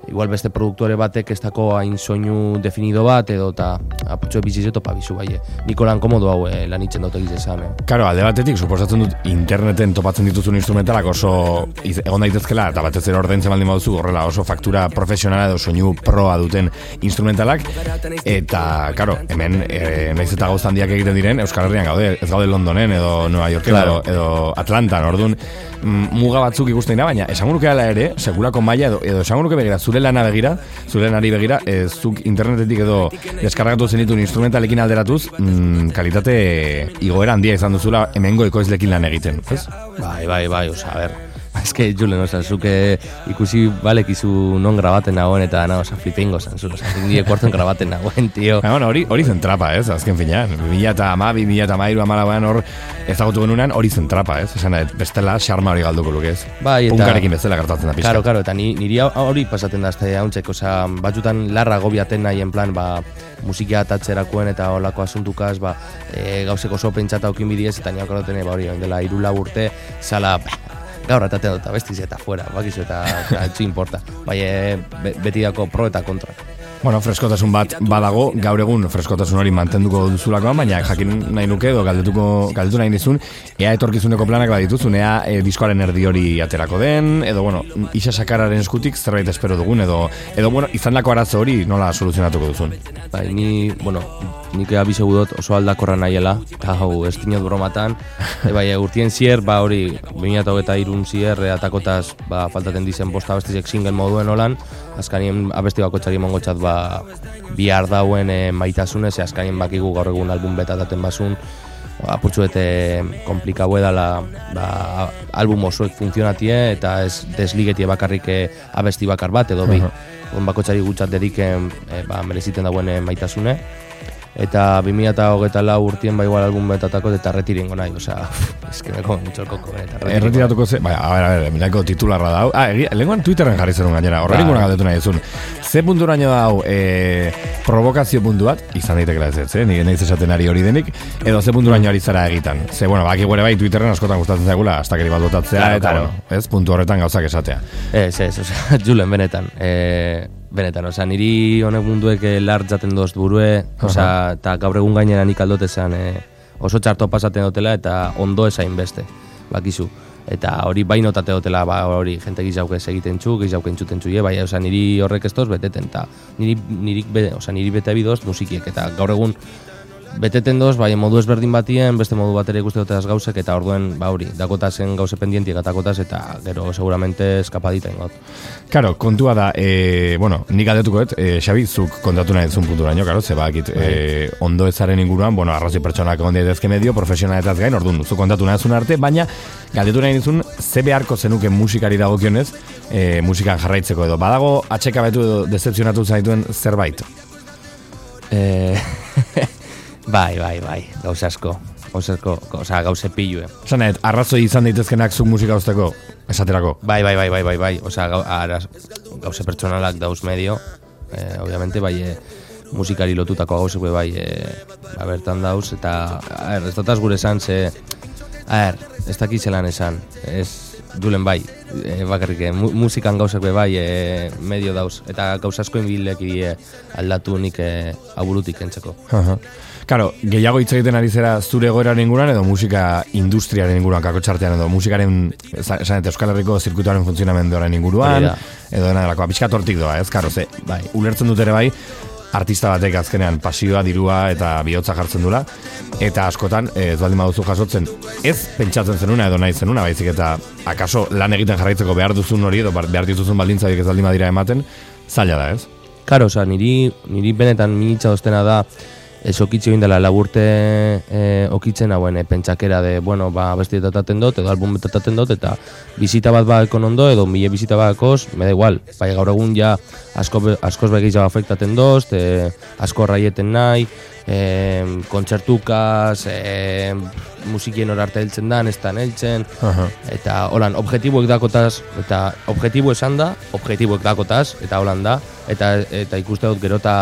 igual 0.08 0.28
beste 0.28 0.50
produktore 0.50 0.96
batek 0.96 1.30
ez 1.30 1.40
dako 1.40 1.76
hain 1.76 1.96
soinu 1.98 2.58
definido 2.62 3.04
bat, 3.04 3.28
edo 3.30 3.50
eta 3.52 3.78
aputxo 4.10 4.40
bizizeto 4.40 4.80
pa 4.82 4.92
bizu, 4.94 5.14
bai, 5.14 5.26
eh. 5.34 5.40
Nikolan 5.66 6.00
komodo 6.00 6.30
hau 6.30 6.46
eh, 6.48 6.66
lan 6.68 6.82
itzen 6.82 7.02
dut 7.02 7.14
egiz 7.20 7.32
esan, 7.38 7.60
eh. 7.62 7.70
Karo, 7.86 8.06
alde 8.08 8.22
batetik, 8.24 8.56
suposatzen 8.58 9.04
dut 9.04 9.14
interneten 9.30 9.94
topatzen 9.94 10.24
dituzun 10.26 10.56
instrumentalak 10.56 11.06
oso 11.12 11.68
iz- 11.84 12.00
egon 12.04 12.20
daitezkela, 12.26 12.70
eta 12.70 12.82
batez 12.82 13.06
ere 13.08 13.18
ordaintzen 13.18 13.50
baldin 13.52 13.68
baduzu, 13.68 13.96
horrela 14.00 14.24
oso 14.26 14.44
faktura 14.44 14.88
profesionala 14.88 15.46
edo 15.50 15.58
soinu 15.58 15.94
proa 15.94 16.36
duten 16.38 16.70
instrumentalak, 17.02 17.62
eta, 18.24 18.92
karo, 18.96 19.16
hemen, 19.28 19.64
e, 19.68 20.12
naiz 20.16 20.32
eta 20.32 20.48
gauz 20.50 20.64
handiak 20.66 20.90
egiten 20.96 21.14
diren, 21.16 21.40
Euskal 21.44 21.68
Herrian 21.68 21.86
gaude, 21.86 22.12
ez 22.20 22.30
gaude 22.30 22.46
Londonen, 22.50 22.92
edo 22.92 23.28
Nueva 23.28 23.50
Yorken, 23.50 23.70
Claro. 23.74 24.00
edo, 24.04 24.12
edo 24.12 24.54
Atlantan, 24.56 25.04
orduan, 25.04 25.36
mm, 25.82 26.08
muga 26.18 26.40
batzuk 26.40 26.68
ikusten 26.72 26.96
dira, 26.96 27.06
baina 27.06 27.26
esango 27.30 27.54
nuke 27.54 27.68
ala 27.68 27.86
ere, 27.92 28.12
sekulako 28.16 28.60
maila 28.60 28.86
edo, 28.90 29.00
edo 29.04 29.20
esango 29.22 29.42
nuke 29.46 29.56
begira, 29.56 29.78
zure 29.90 30.00
lana 30.00 30.22
begira, 30.22 30.54
zure 30.86 31.08
lanari 31.08 31.32
begira, 31.34 31.58
e, 31.66 31.88
zuk 31.88 32.22
internetetik 32.30 32.84
edo 32.86 33.00
deskargatu 33.40 33.88
zenituen 33.88 34.22
instrumentalekin 34.22 34.84
alderatuz, 34.84 35.24
mm, 35.38 35.90
kalitate 35.96 36.36
igoera 37.00 37.34
handia 37.34 37.58
izan 37.58 37.74
duzula 37.74 38.06
hemengo 38.14 38.46
ekoizlekin 38.46 38.94
lan 38.94 39.10
egiten, 39.10 39.42
ez? 39.50 39.66
Bai, 39.98 40.26
bai, 40.30 40.46
bai, 40.46 40.68
oza, 40.70 40.94
a 40.94 41.02
ber. 41.02 41.29
Que, 41.74 41.94
Julen, 41.96 42.20
oza, 42.20 42.42
zuke 42.42 42.98
ikusi 43.30 43.66
balekizu 43.82 44.28
non 44.60 44.76
grabaten 44.76 45.14
nagoen 45.16 45.44
eta, 45.46 45.62
na, 45.70 45.78
oza, 45.80 45.96
flipengo 45.96 46.40
zan, 46.40 46.54
oza, 46.56 46.88
nire 47.06 47.22
kuartzen 47.24 47.52
grabaten 47.52 47.90
nagoen, 47.92 48.28
tio. 48.34 48.58
Baina, 48.60 48.74
bueno, 48.74 48.88
hori, 48.90 49.04
hori 49.08 49.24
zen 49.24 49.40
trapa, 49.40 49.72
ez, 49.78 49.88
azken 49.90 50.16
finean. 50.18 50.56
2000 50.58 50.90
eta 50.94 51.12
ama, 51.14 51.30
2000 51.36 51.64
eta 51.64 51.76
amairu 51.78 52.02
amalagoan 52.04 52.44
hor 52.48 52.60
ezagutu 53.08 53.44
genunean 53.44 53.72
hori 53.72 53.90
zen 53.90 54.08
trapa, 54.08 54.40
ez? 54.42 54.50
Esan, 54.56 54.76
bestela, 54.98 55.38
xarma 55.40 55.72
hori 55.74 55.84
galduko 55.86 56.12
luke, 56.16 56.34
ez? 56.34 56.44
Bai, 56.60 56.86
eta- 56.88 56.96
Punkarekin 56.96 57.36
bezala 57.36 57.60
gertatzen 57.60 57.90
da 57.90 57.94
pixka. 57.96 58.10
Karo, 58.10 58.22
karo, 58.26 58.44
eta 58.44 58.54
ni, 58.54 58.72
niri 58.78 59.00
hori 59.00 59.46
pasaten 59.50 59.82
da 59.82 59.92
azte 59.94 60.12
hauntzek, 60.16 60.48
oza, 60.52 60.84
batzutan 61.00 61.46
larra 61.54 61.78
gobiaten 61.78 62.22
nahi, 62.26 62.40
en 62.44 62.52
plan, 62.52 62.74
ba, 62.74 63.02
musikia 63.46 63.84
atatzerakoen 63.86 64.52
eta 64.52 64.70
olako 64.76 65.02
asuntukaz, 65.06 65.58
ba, 65.62 65.76
e, 66.12 66.44
gauzeko 66.48 66.76
oso 66.76 66.92
pentsata 66.92 67.30
aukin 67.30 67.48
bidiez, 67.48 67.78
eta 67.80 67.92
niak 67.92 68.08
ba, 68.10 68.52
hori, 68.52 68.68
dela 68.80 69.02
iru 69.02 69.20
urte, 69.20 69.70
zala, 70.00 70.38
gaur 71.10 71.26
ataten 71.26 71.58
dut, 71.58 71.68
bestiz 71.74 71.98
eta 72.04 72.18
fuera, 72.20 72.46
bakizu 72.54 72.84
eta, 72.86 73.02
eta 73.24 73.44
etxu 73.50 73.66
importa. 73.66 74.00
Bai, 74.26 74.38
e, 74.44 74.76
be, 75.02 75.14
beti 75.24 75.44
dako 75.46 75.66
pro 75.72 75.88
eta 75.90 76.04
kontra. 76.06 76.34
Bueno, 76.82 77.02
freskotasun 77.04 77.50
bat 77.52 77.74
badago, 77.84 78.30
gaur 78.40 78.60
egun 78.64 78.86
freskotasun 78.88 79.36
hori 79.42 79.50
mantenduko 79.52 80.06
duzulakoan, 80.14 80.62
baina 80.62 80.78
jakin 80.80 81.26
nahi 81.36 81.48
nuke 81.50 81.68
edo 81.68 81.82
galdetuko 81.84 82.22
galdetu 82.56 82.80
nahi 82.80 82.88
nizun, 82.94 83.18
ea 83.60 83.74
etorkizuneko 83.76 84.24
planak 84.24 84.48
badituzun, 84.48 84.96
ea 84.96 85.10
e, 85.28 85.42
diskoaren 85.44 85.84
erdi 85.84 86.06
hori 86.08 86.24
aterako 86.40 86.80
den, 86.80 87.20
edo 87.28 87.44
bueno, 87.44 87.60
isa 87.92 88.14
sakararen 88.16 88.64
eskutik 88.64 88.96
zerbait 88.96 89.28
espero 89.28 89.60
dugun, 89.60 89.84
edo, 89.84 90.06
edo 90.40 90.50
bueno, 90.50 90.72
izandako 90.72 91.12
arazo 91.12 91.44
hori 91.44 91.66
nola 91.68 91.92
soluzionatuko 91.92 92.48
duzun. 92.54 92.72
Bai, 93.12 93.26
ni, 93.36 93.68
bueno, 93.84 94.00
nik 94.56 94.72
abize 94.72 95.04
dut 95.04 95.36
oso 95.36 95.58
aldakorra 95.58 96.00
nahiela, 96.00 96.38
eta 96.48 96.78
hau, 96.80 97.04
ez 97.04 97.18
dinot 97.20 97.44
bromatan, 97.44 97.98
e, 98.48 98.54
bai, 98.56 98.70
urtien 98.80 99.12
zier, 99.12 99.44
ba 99.44 99.60
hori, 99.60 99.98
2008 100.14 100.80
irun 100.80 101.04
zier, 101.04 101.44
e, 101.44 101.52
atakotaz, 101.52 102.14
ba, 102.32 102.46
faltaten 102.48 102.88
dizen 102.88 103.12
bosta 103.12 103.36
abestizek 103.36 103.68
single 103.68 103.92
moduen 103.92 104.32
holan, 104.32 104.56
azkanien 104.98 105.48
abesti 105.54 105.82
bako 105.84 106.00
txari 106.02 106.18
mongotzat, 106.18 106.58
ba, 106.60 107.02
bihar 107.56 107.88
dauen 107.90 108.30
e, 108.30 108.40
maitasunez, 108.52 109.18
e, 109.18 109.24
azkanien 109.24 109.58
bakigu 109.58 109.92
gaur 109.94 110.10
egun 110.12 110.30
album 110.30 110.56
betataten 110.58 111.02
basun, 111.02 111.36
ba, 112.00 112.14
apurtxu 112.16 112.44
eta 112.46 112.62
komplikau 113.26 113.76
edala 113.78 114.22
ba, 114.54 115.10
album 115.32 115.68
osoek 115.70 115.94
funtzionatie 115.98 116.56
eta 116.74 117.00
ez 117.06 117.26
desligetie 117.36 117.88
bakarrik 117.90 118.28
eh, 118.28 118.42
abesti 118.72 119.08
bakar 119.10 119.34
bat 119.34 119.52
edo 119.54 119.68
bi. 119.70 119.82
On 120.36 120.46
bakotxari 120.46 120.82
gutxat 120.86 121.10
dediken 121.10 121.70
e, 121.90 122.02
ba, 122.08 122.22
mereziten 122.26 122.66
dauen 122.68 122.88
eh, 122.88 123.00
maitasune. 123.04 123.56
Eta 124.40 124.80
2008 124.80 125.78
urtien 125.84 126.16
ba 126.16 126.24
igual 126.24 126.44
album 126.46 126.68
betatako 126.72 127.12
eta 127.12 127.32
retirengo 127.32 127.76
nahi, 127.76 127.92
osea, 127.92 128.22
es 128.70 128.82
que 128.82 128.92
me 128.92 129.02
come 129.02 129.22
mucho 129.24 129.42
el 129.42 129.48
coco, 129.48 129.72
benetan. 129.72 130.00
Erretiratuko 130.10 130.64
ze, 130.66 130.78
bai, 130.78 130.94
a 130.96 131.12
ber, 131.12 131.24
a 131.24 131.28
ber, 131.40 131.52
mirako 131.52 131.82
titularra 131.84 132.30
da. 132.30 132.46
Ah, 132.54 132.70
egi, 132.72 132.86
lehenkoan 132.90 133.22
Twitterren 133.22 133.58
jarri 133.58 133.74
zenun 133.74 133.92
gainera, 133.92 134.22
horrekin 134.24 134.46
Bai. 134.46 134.54
gura 134.54 134.62
galdetu 134.64 134.84
nahi 134.88 134.96
duzun. 134.96 135.20
Ze 135.60 135.82
punturaino 135.84 136.32
hau, 136.32 136.62
e, 136.64 137.30
provokazio 137.66 138.22
puntu 138.24 138.48
bat, 138.48 138.64
izan 138.74 138.96
daitekela 138.96 139.28
ez 139.28 139.38
ez, 139.44 139.54
eh? 139.60 139.66
Nik 139.68 139.84
nahiz 139.84 140.00
esaten 140.08 140.32
ari 140.32 140.48
hori 140.48 140.62
denik, 140.64 140.88
edo 141.24 141.42
ze 141.42 141.52
punturaino 141.52 141.92
ari 141.92 142.00
zara 142.00 142.26
egiten. 142.32 142.64
Ze, 142.72 142.86
bueno, 142.86 143.04
baki 143.04 143.28
gure 143.28 143.42
bai 143.44 143.54
Twitterren 143.60 143.92
askotan 143.92 144.18
gustatzen 144.24 144.46
zaigula, 144.48 144.78
astakeri 144.80 145.10
bat 145.12 145.20
botatzea, 145.28 145.60
Claro, 145.60 145.76
eta, 145.76 145.90
claro. 145.90 146.10
bueno, 146.28 146.38
ez, 146.40 146.48
puntu 146.48 146.72
horretan 146.72 147.00
gauzak 147.04 147.28
esatea. 147.28 147.60
Ez, 147.92 148.20
ez, 148.20 148.38
osea, 148.38 148.78
Julen, 148.86 149.10
benetan. 149.10 149.52
E, 149.60 150.28
benetan, 150.50 150.88
osea, 150.90 151.06
niri 151.06 151.62
honek 151.66 151.84
munduek 151.86 152.24
eh, 152.26 152.36
lar 152.42 152.64
jaten 152.68 152.94
dozt 152.94 153.16
burue, 153.18 153.62
osea, 153.86 154.36
eta 154.38 154.56
gaur 154.62 154.80
egun 154.80 154.96
gainera 154.98 155.24
nik 155.24 155.40
aldote 155.40 155.68
zen, 155.68 155.94
e, 155.94 156.12
oso 156.60 156.80
txarto 156.82 157.08
pasaten 157.08 157.46
dutela 157.46 157.74
eta 157.78 158.12
ondo 158.18 158.46
esain 158.50 158.76
beste, 158.76 159.06
bakizu. 159.50 159.88
Eta 160.30 160.52
hori 160.68 160.84
bai 160.84 161.00
notate 161.02 161.32
dutela, 161.32 161.64
ba, 161.66 161.80
hori, 161.90 162.18
jente 162.22 162.44
gizauk 162.46 162.74
ez 162.76 162.82
egiten 162.92 163.18
txu, 163.18 163.38
gizauk 163.40 163.66
entzuten 163.70 164.02
txu, 164.02 164.12
bai, 164.22 164.36
osea, 164.42 164.60
niri 164.62 165.00
horrek 165.00 165.26
ez 165.30 165.34
doz 165.34 165.48
beteten, 165.50 165.88
eta 165.90 166.04
niri, 166.38 166.58
niri, 166.82 167.04
be, 167.06 167.28
osea, 167.38 167.54
niri 167.56 167.72
bete 167.78 167.94
bidoz 167.96 168.20
musikiek, 168.26 168.66
eta 168.70 168.90
gaur 168.98 169.14
egun 169.16 169.34
beteten 170.18 170.58
doz, 170.58 170.74
bai, 170.76 170.90
modu 170.98 171.20
ezberdin 171.20 171.52
batien, 171.54 171.98
beste 171.98 172.16
modu 172.18 172.34
bat 172.34 172.48
ere 172.50 172.60
ikuste 172.60 172.82
dutaz 172.82 173.04
gauzek, 173.06 173.36
eta 173.42 173.54
orduen, 173.56 173.92
ba, 174.00 174.10
hori, 174.10 174.26
dakotazen 174.36 174.96
gauze 174.98 175.16
pendientiek 175.20 175.56
atakotaz, 175.60 175.98
eta 176.02 176.20
gero 176.44 176.72
seguramente 176.72 177.28
eskapadita 177.40 177.92
ingot. 177.92 178.16
Karo, 178.70 178.96
kontua 178.98 179.34
da, 179.38 179.50
e, 179.54 180.16
bueno, 180.18 180.42
nik 180.50 180.66
galdetuko 180.66 181.04
dut, 181.04 181.14
e, 181.18 181.38
Xabi, 181.44 181.66
zuk 181.66 182.00
kontatu 182.04 182.34
nahi 182.34 182.50
duzun 182.50 182.66
punturaino, 182.66 183.06
karo, 183.06 183.22
ze 183.22 183.36
bakit, 183.38 183.70
e, 183.74 184.30
ondo 184.40 184.66
ezaren 184.68 185.00
inguruan, 185.00 185.36
bueno, 185.36 185.54
arrazoi 185.54 185.82
pertsonak 185.84 186.20
egon 186.20 186.36
daitezke 186.36 186.68
medio, 186.68 186.94
profesionaletaz 186.96 187.56
gain, 187.60 187.78
orduan, 187.78 188.02
zuk 188.04 188.18
kontatu 188.18 188.48
nahi 188.48 188.58
duzun 188.60 188.76
arte, 188.76 188.98
baina, 189.00 189.28
galdetu 189.72 190.02
nahi 190.02 190.18
dizun, 190.18 190.42
ze 190.58 190.82
beharko 190.82 191.16
zenuke 191.16 191.48
musikari 191.48 192.00
dagokionez, 192.00 192.50
e, 192.90 193.20
musikan 193.22 193.58
jarraitzeko 193.62 194.08
edo, 194.08 194.18
badago 194.18 194.54
atxekabetu 194.68 195.24
edo 195.24 195.42
decepzionatu 195.50 196.04
zaituen 196.04 196.44
zerbait. 196.52 197.02
Eh, 198.30 198.78
bai, 200.06 200.38
bai, 200.38 200.60
bai, 200.60 200.80
gauza 201.02 201.26
asko. 201.26 201.58
Gauza 201.92 202.14
asko, 202.14 202.36
osea, 202.60 202.82
gauze 202.86 203.10
pilue. 203.10 203.46
Nahi, 203.76 203.96
arrazoi 204.06 204.44
izan 204.44 204.68
daitezkenak 204.68 205.12
zuk 205.12 205.26
musika 205.26 205.56
uzteko, 205.58 205.90
esaterako. 206.30 206.78
Bai, 206.82 207.02
bai, 207.02 207.16
bai, 207.16 207.28
bai, 207.30 207.42
bai, 207.42 207.56
bai. 207.58 207.72
Osea, 207.82 208.08
gau, 208.12 208.22
araz, 208.22 208.66
gauze 209.22 209.44
pertsonalak 209.44 209.98
dauz 209.98 210.22
medio, 210.24 210.58
eh, 211.12 211.36
obviamente, 211.40 211.80
bai, 211.80 211.94
eh, 212.02 212.16
musikari 212.72 213.14
lotutako 213.14 213.58
gauzek 213.64 213.82
bai, 213.90 214.08
eh, 214.14 214.64
ba, 214.96 215.06
bertan 215.06 215.42
dauz, 215.42 215.72
eta, 215.74 215.94
a 216.18 216.48
ber, 216.54 216.68
ez 216.70 216.74
dotaz 216.74 216.98
gure 216.98 217.18
esan, 217.18 217.40
ze, 217.40 217.72
a 218.46 218.64
ber, 218.70 218.78
ez 219.06 219.18
dakit 219.18 219.42
zelan 219.42 219.66
esan, 219.66 220.00
ez, 220.24 220.70
Julen 220.98 221.22
bai, 221.24 221.38
e, 221.84 222.04
bakarrik, 222.04 222.40
eh, 222.40 222.52
mu, 222.52 222.72
musikan 222.74 223.18
gauzak 223.18 223.42
be 223.42 223.52
bai, 223.54 223.76
e, 223.78 224.30
medio 224.40 224.74
dauz, 224.74 225.02
eta 225.06 225.36
gauza 225.38 225.62
asko 225.62 225.78
inbilek 225.78 226.22
e, 226.26 226.54
aldatu 226.98 227.38
nik 227.38 227.60
e, 227.62 227.94
aburutik 228.18 228.60
entzeko. 228.66 228.96
Aha. 229.14 229.36
Karo, 229.90 230.12
gehiago 230.22 230.60
hitz 230.62 230.68
egiten 230.76 230.94
ari 230.94 231.08
zera 231.10 231.32
zure 231.42 231.66
egoeraren 231.66 232.04
inguruan 232.04 232.28
edo 232.30 232.44
musika 232.46 233.02
industriaren 233.18 233.74
inguruan 233.80 234.04
kako 234.04 234.20
txartean 234.22 234.52
edo 234.54 234.68
musikaren 234.70 235.16
esan 235.58 235.96
eta 235.96 236.12
Euskal 236.12 236.30
Herriko 236.30 236.60
zirkuituaren 236.60 237.02
funtzionamenduaren 237.08 237.74
inguruan 237.74 238.28
edo 238.28 238.84
dena 238.84 239.02
delakoa, 239.02 239.26
pixka 239.32 239.48
tortik 239.50 239.80
doa, 239.80 239.96
ez, 239.98 240.06
karo, 240.06 240.30
ze, 240.30 240.44
Bai. 240.68 240.78
ulertzen 240.94 241.26
dut 241.26 241.42
ere 241.42 241.56
bai, 241.56 241.64
artista 242.38 242.70
batek 242.70 243.00
azkenean 243.00 243.40
pasioa, 243.42 243.82
dirua 243.82 244.20
eta 244.30 244.52
bihotza 244.62 244.94
jartzen 244.94 245.26
dula 245.26 245.42
eta 245.98 246.28
askotan 246.30 246.70
eh, 246.76 246.92
ez 246.92 247.00
baldin 247.00 247.24
baduzu 247.24 247.48
jasotzen 247.50 247.90
ez 248.22 248.36
pentsatzen 248.60 249.02
zenuna 249.02 249.26
edo 249.26 249.42
nahi 249.42 249.58
zenuna 249.58 249.88
baizik 249.88 250.12
eta 250.14 250.36
akaso 250.70 251.08
lan 251.10 251.34
egiten 251.34 251.58
jarraitzeko 251.58 251.98
behar 251.98 252.14
duzun 252.14 252.46
hori 252.46 252.62
edo 252.62 252.70
behar 252.78 253.10
dituzun 253.10 253.42
baldintzarik 253.42 253.82
ez 253.82 253.90
baldin 253.90 254.06
badira 254.06 254.30
ematen 254.30 254.62
zaila 255.08 255.42
da 255.42 255.50
ez? 255.56 255.66
Karo, 256.06 256.30
oza, 256.30 256.46
niri, 256.46 256.92
niri 257.10 257.34
benetan 257.34 257.74
minitza 257.74 258.14
ostena 258.14 258.46
da 258.46 258.62
ez 259.24 259.36
okitxe 259.40 259.70
egin 259.70 259.82
dela 259.82 259.98
laburte 260.00 260.42
e, 261.10 261.22
okitzen 261.52 261.92
hauen 261.92 262.16
e, 262.16 262.24
pentsakera 262.24 262.80
de, 262.82 262.98
bueno, 263.04 263.30
ba, 263.30 263.50
besti 263.58 263.80
dataten 263.82 264.20
dut, 264.20 264.38
edo 264.40 264.48
album 264.52 264.78
dataten 264.80 265.16
dut, 265.18 265.34
eta 265.34 265.54
bizita 266.00 266.32
bat 266.32 266.46
bakon 266.48 266.88
ondo, 266.88 267.10
edo 267.12 267.26
mile 267.28 267.50
bizita 267.52 267.76
bakoz, 267.76 268.30
me 268.34 268.48
da 268.48 268.54
igual, 268.54 268.80
bai 268.98 269.12
gaur 269.16 269.32
egun 269.32 269.52
ja 269.56 269.74
asko, 270.16 270.56
askoz 270.64 270.90
begiz 270.94 271.16
afektaten 271.20 271.76
dozt, 271.76 272.14
e, 272.16 272.48
asko 272.80 273.08
raieten 273.10 273.52
nahi, 273.52 273.84
e, 274.24 274.40
kontzertukaz, 275.10 276.24
e, 276.30 276.94
musikien 277.52 277.90
hor 277.92 278.00
arte 278.00 278.22
heltzen 278.22 278.48
dan, 278.48 278.68
ez 278.68 278.78
dan 278.80 279.00
heltzen, 279.00 279.44
Aha. 279.60 279.88
eta 280.16 280.38
holan, 280.54 280.76
objektiboek 280.80 281.28
dakotaz, 281.28 281.82
eta 282.00 282.30
objektibo 282.52 282.96
esan 282.96 283.20
da, 283.20 283.34
objektiboek 283.56 284.04
dakotaz, 284.04 284.54
eta 284.64 284.80
holan 284.80 285.04
da, 285.04 285.18
eta 285.50 285.76
eta 285.80 286.20
ikuste 286.20 286.48
dut 286.48 286.60
gero 286.62 286.80
eta 286.80 286.94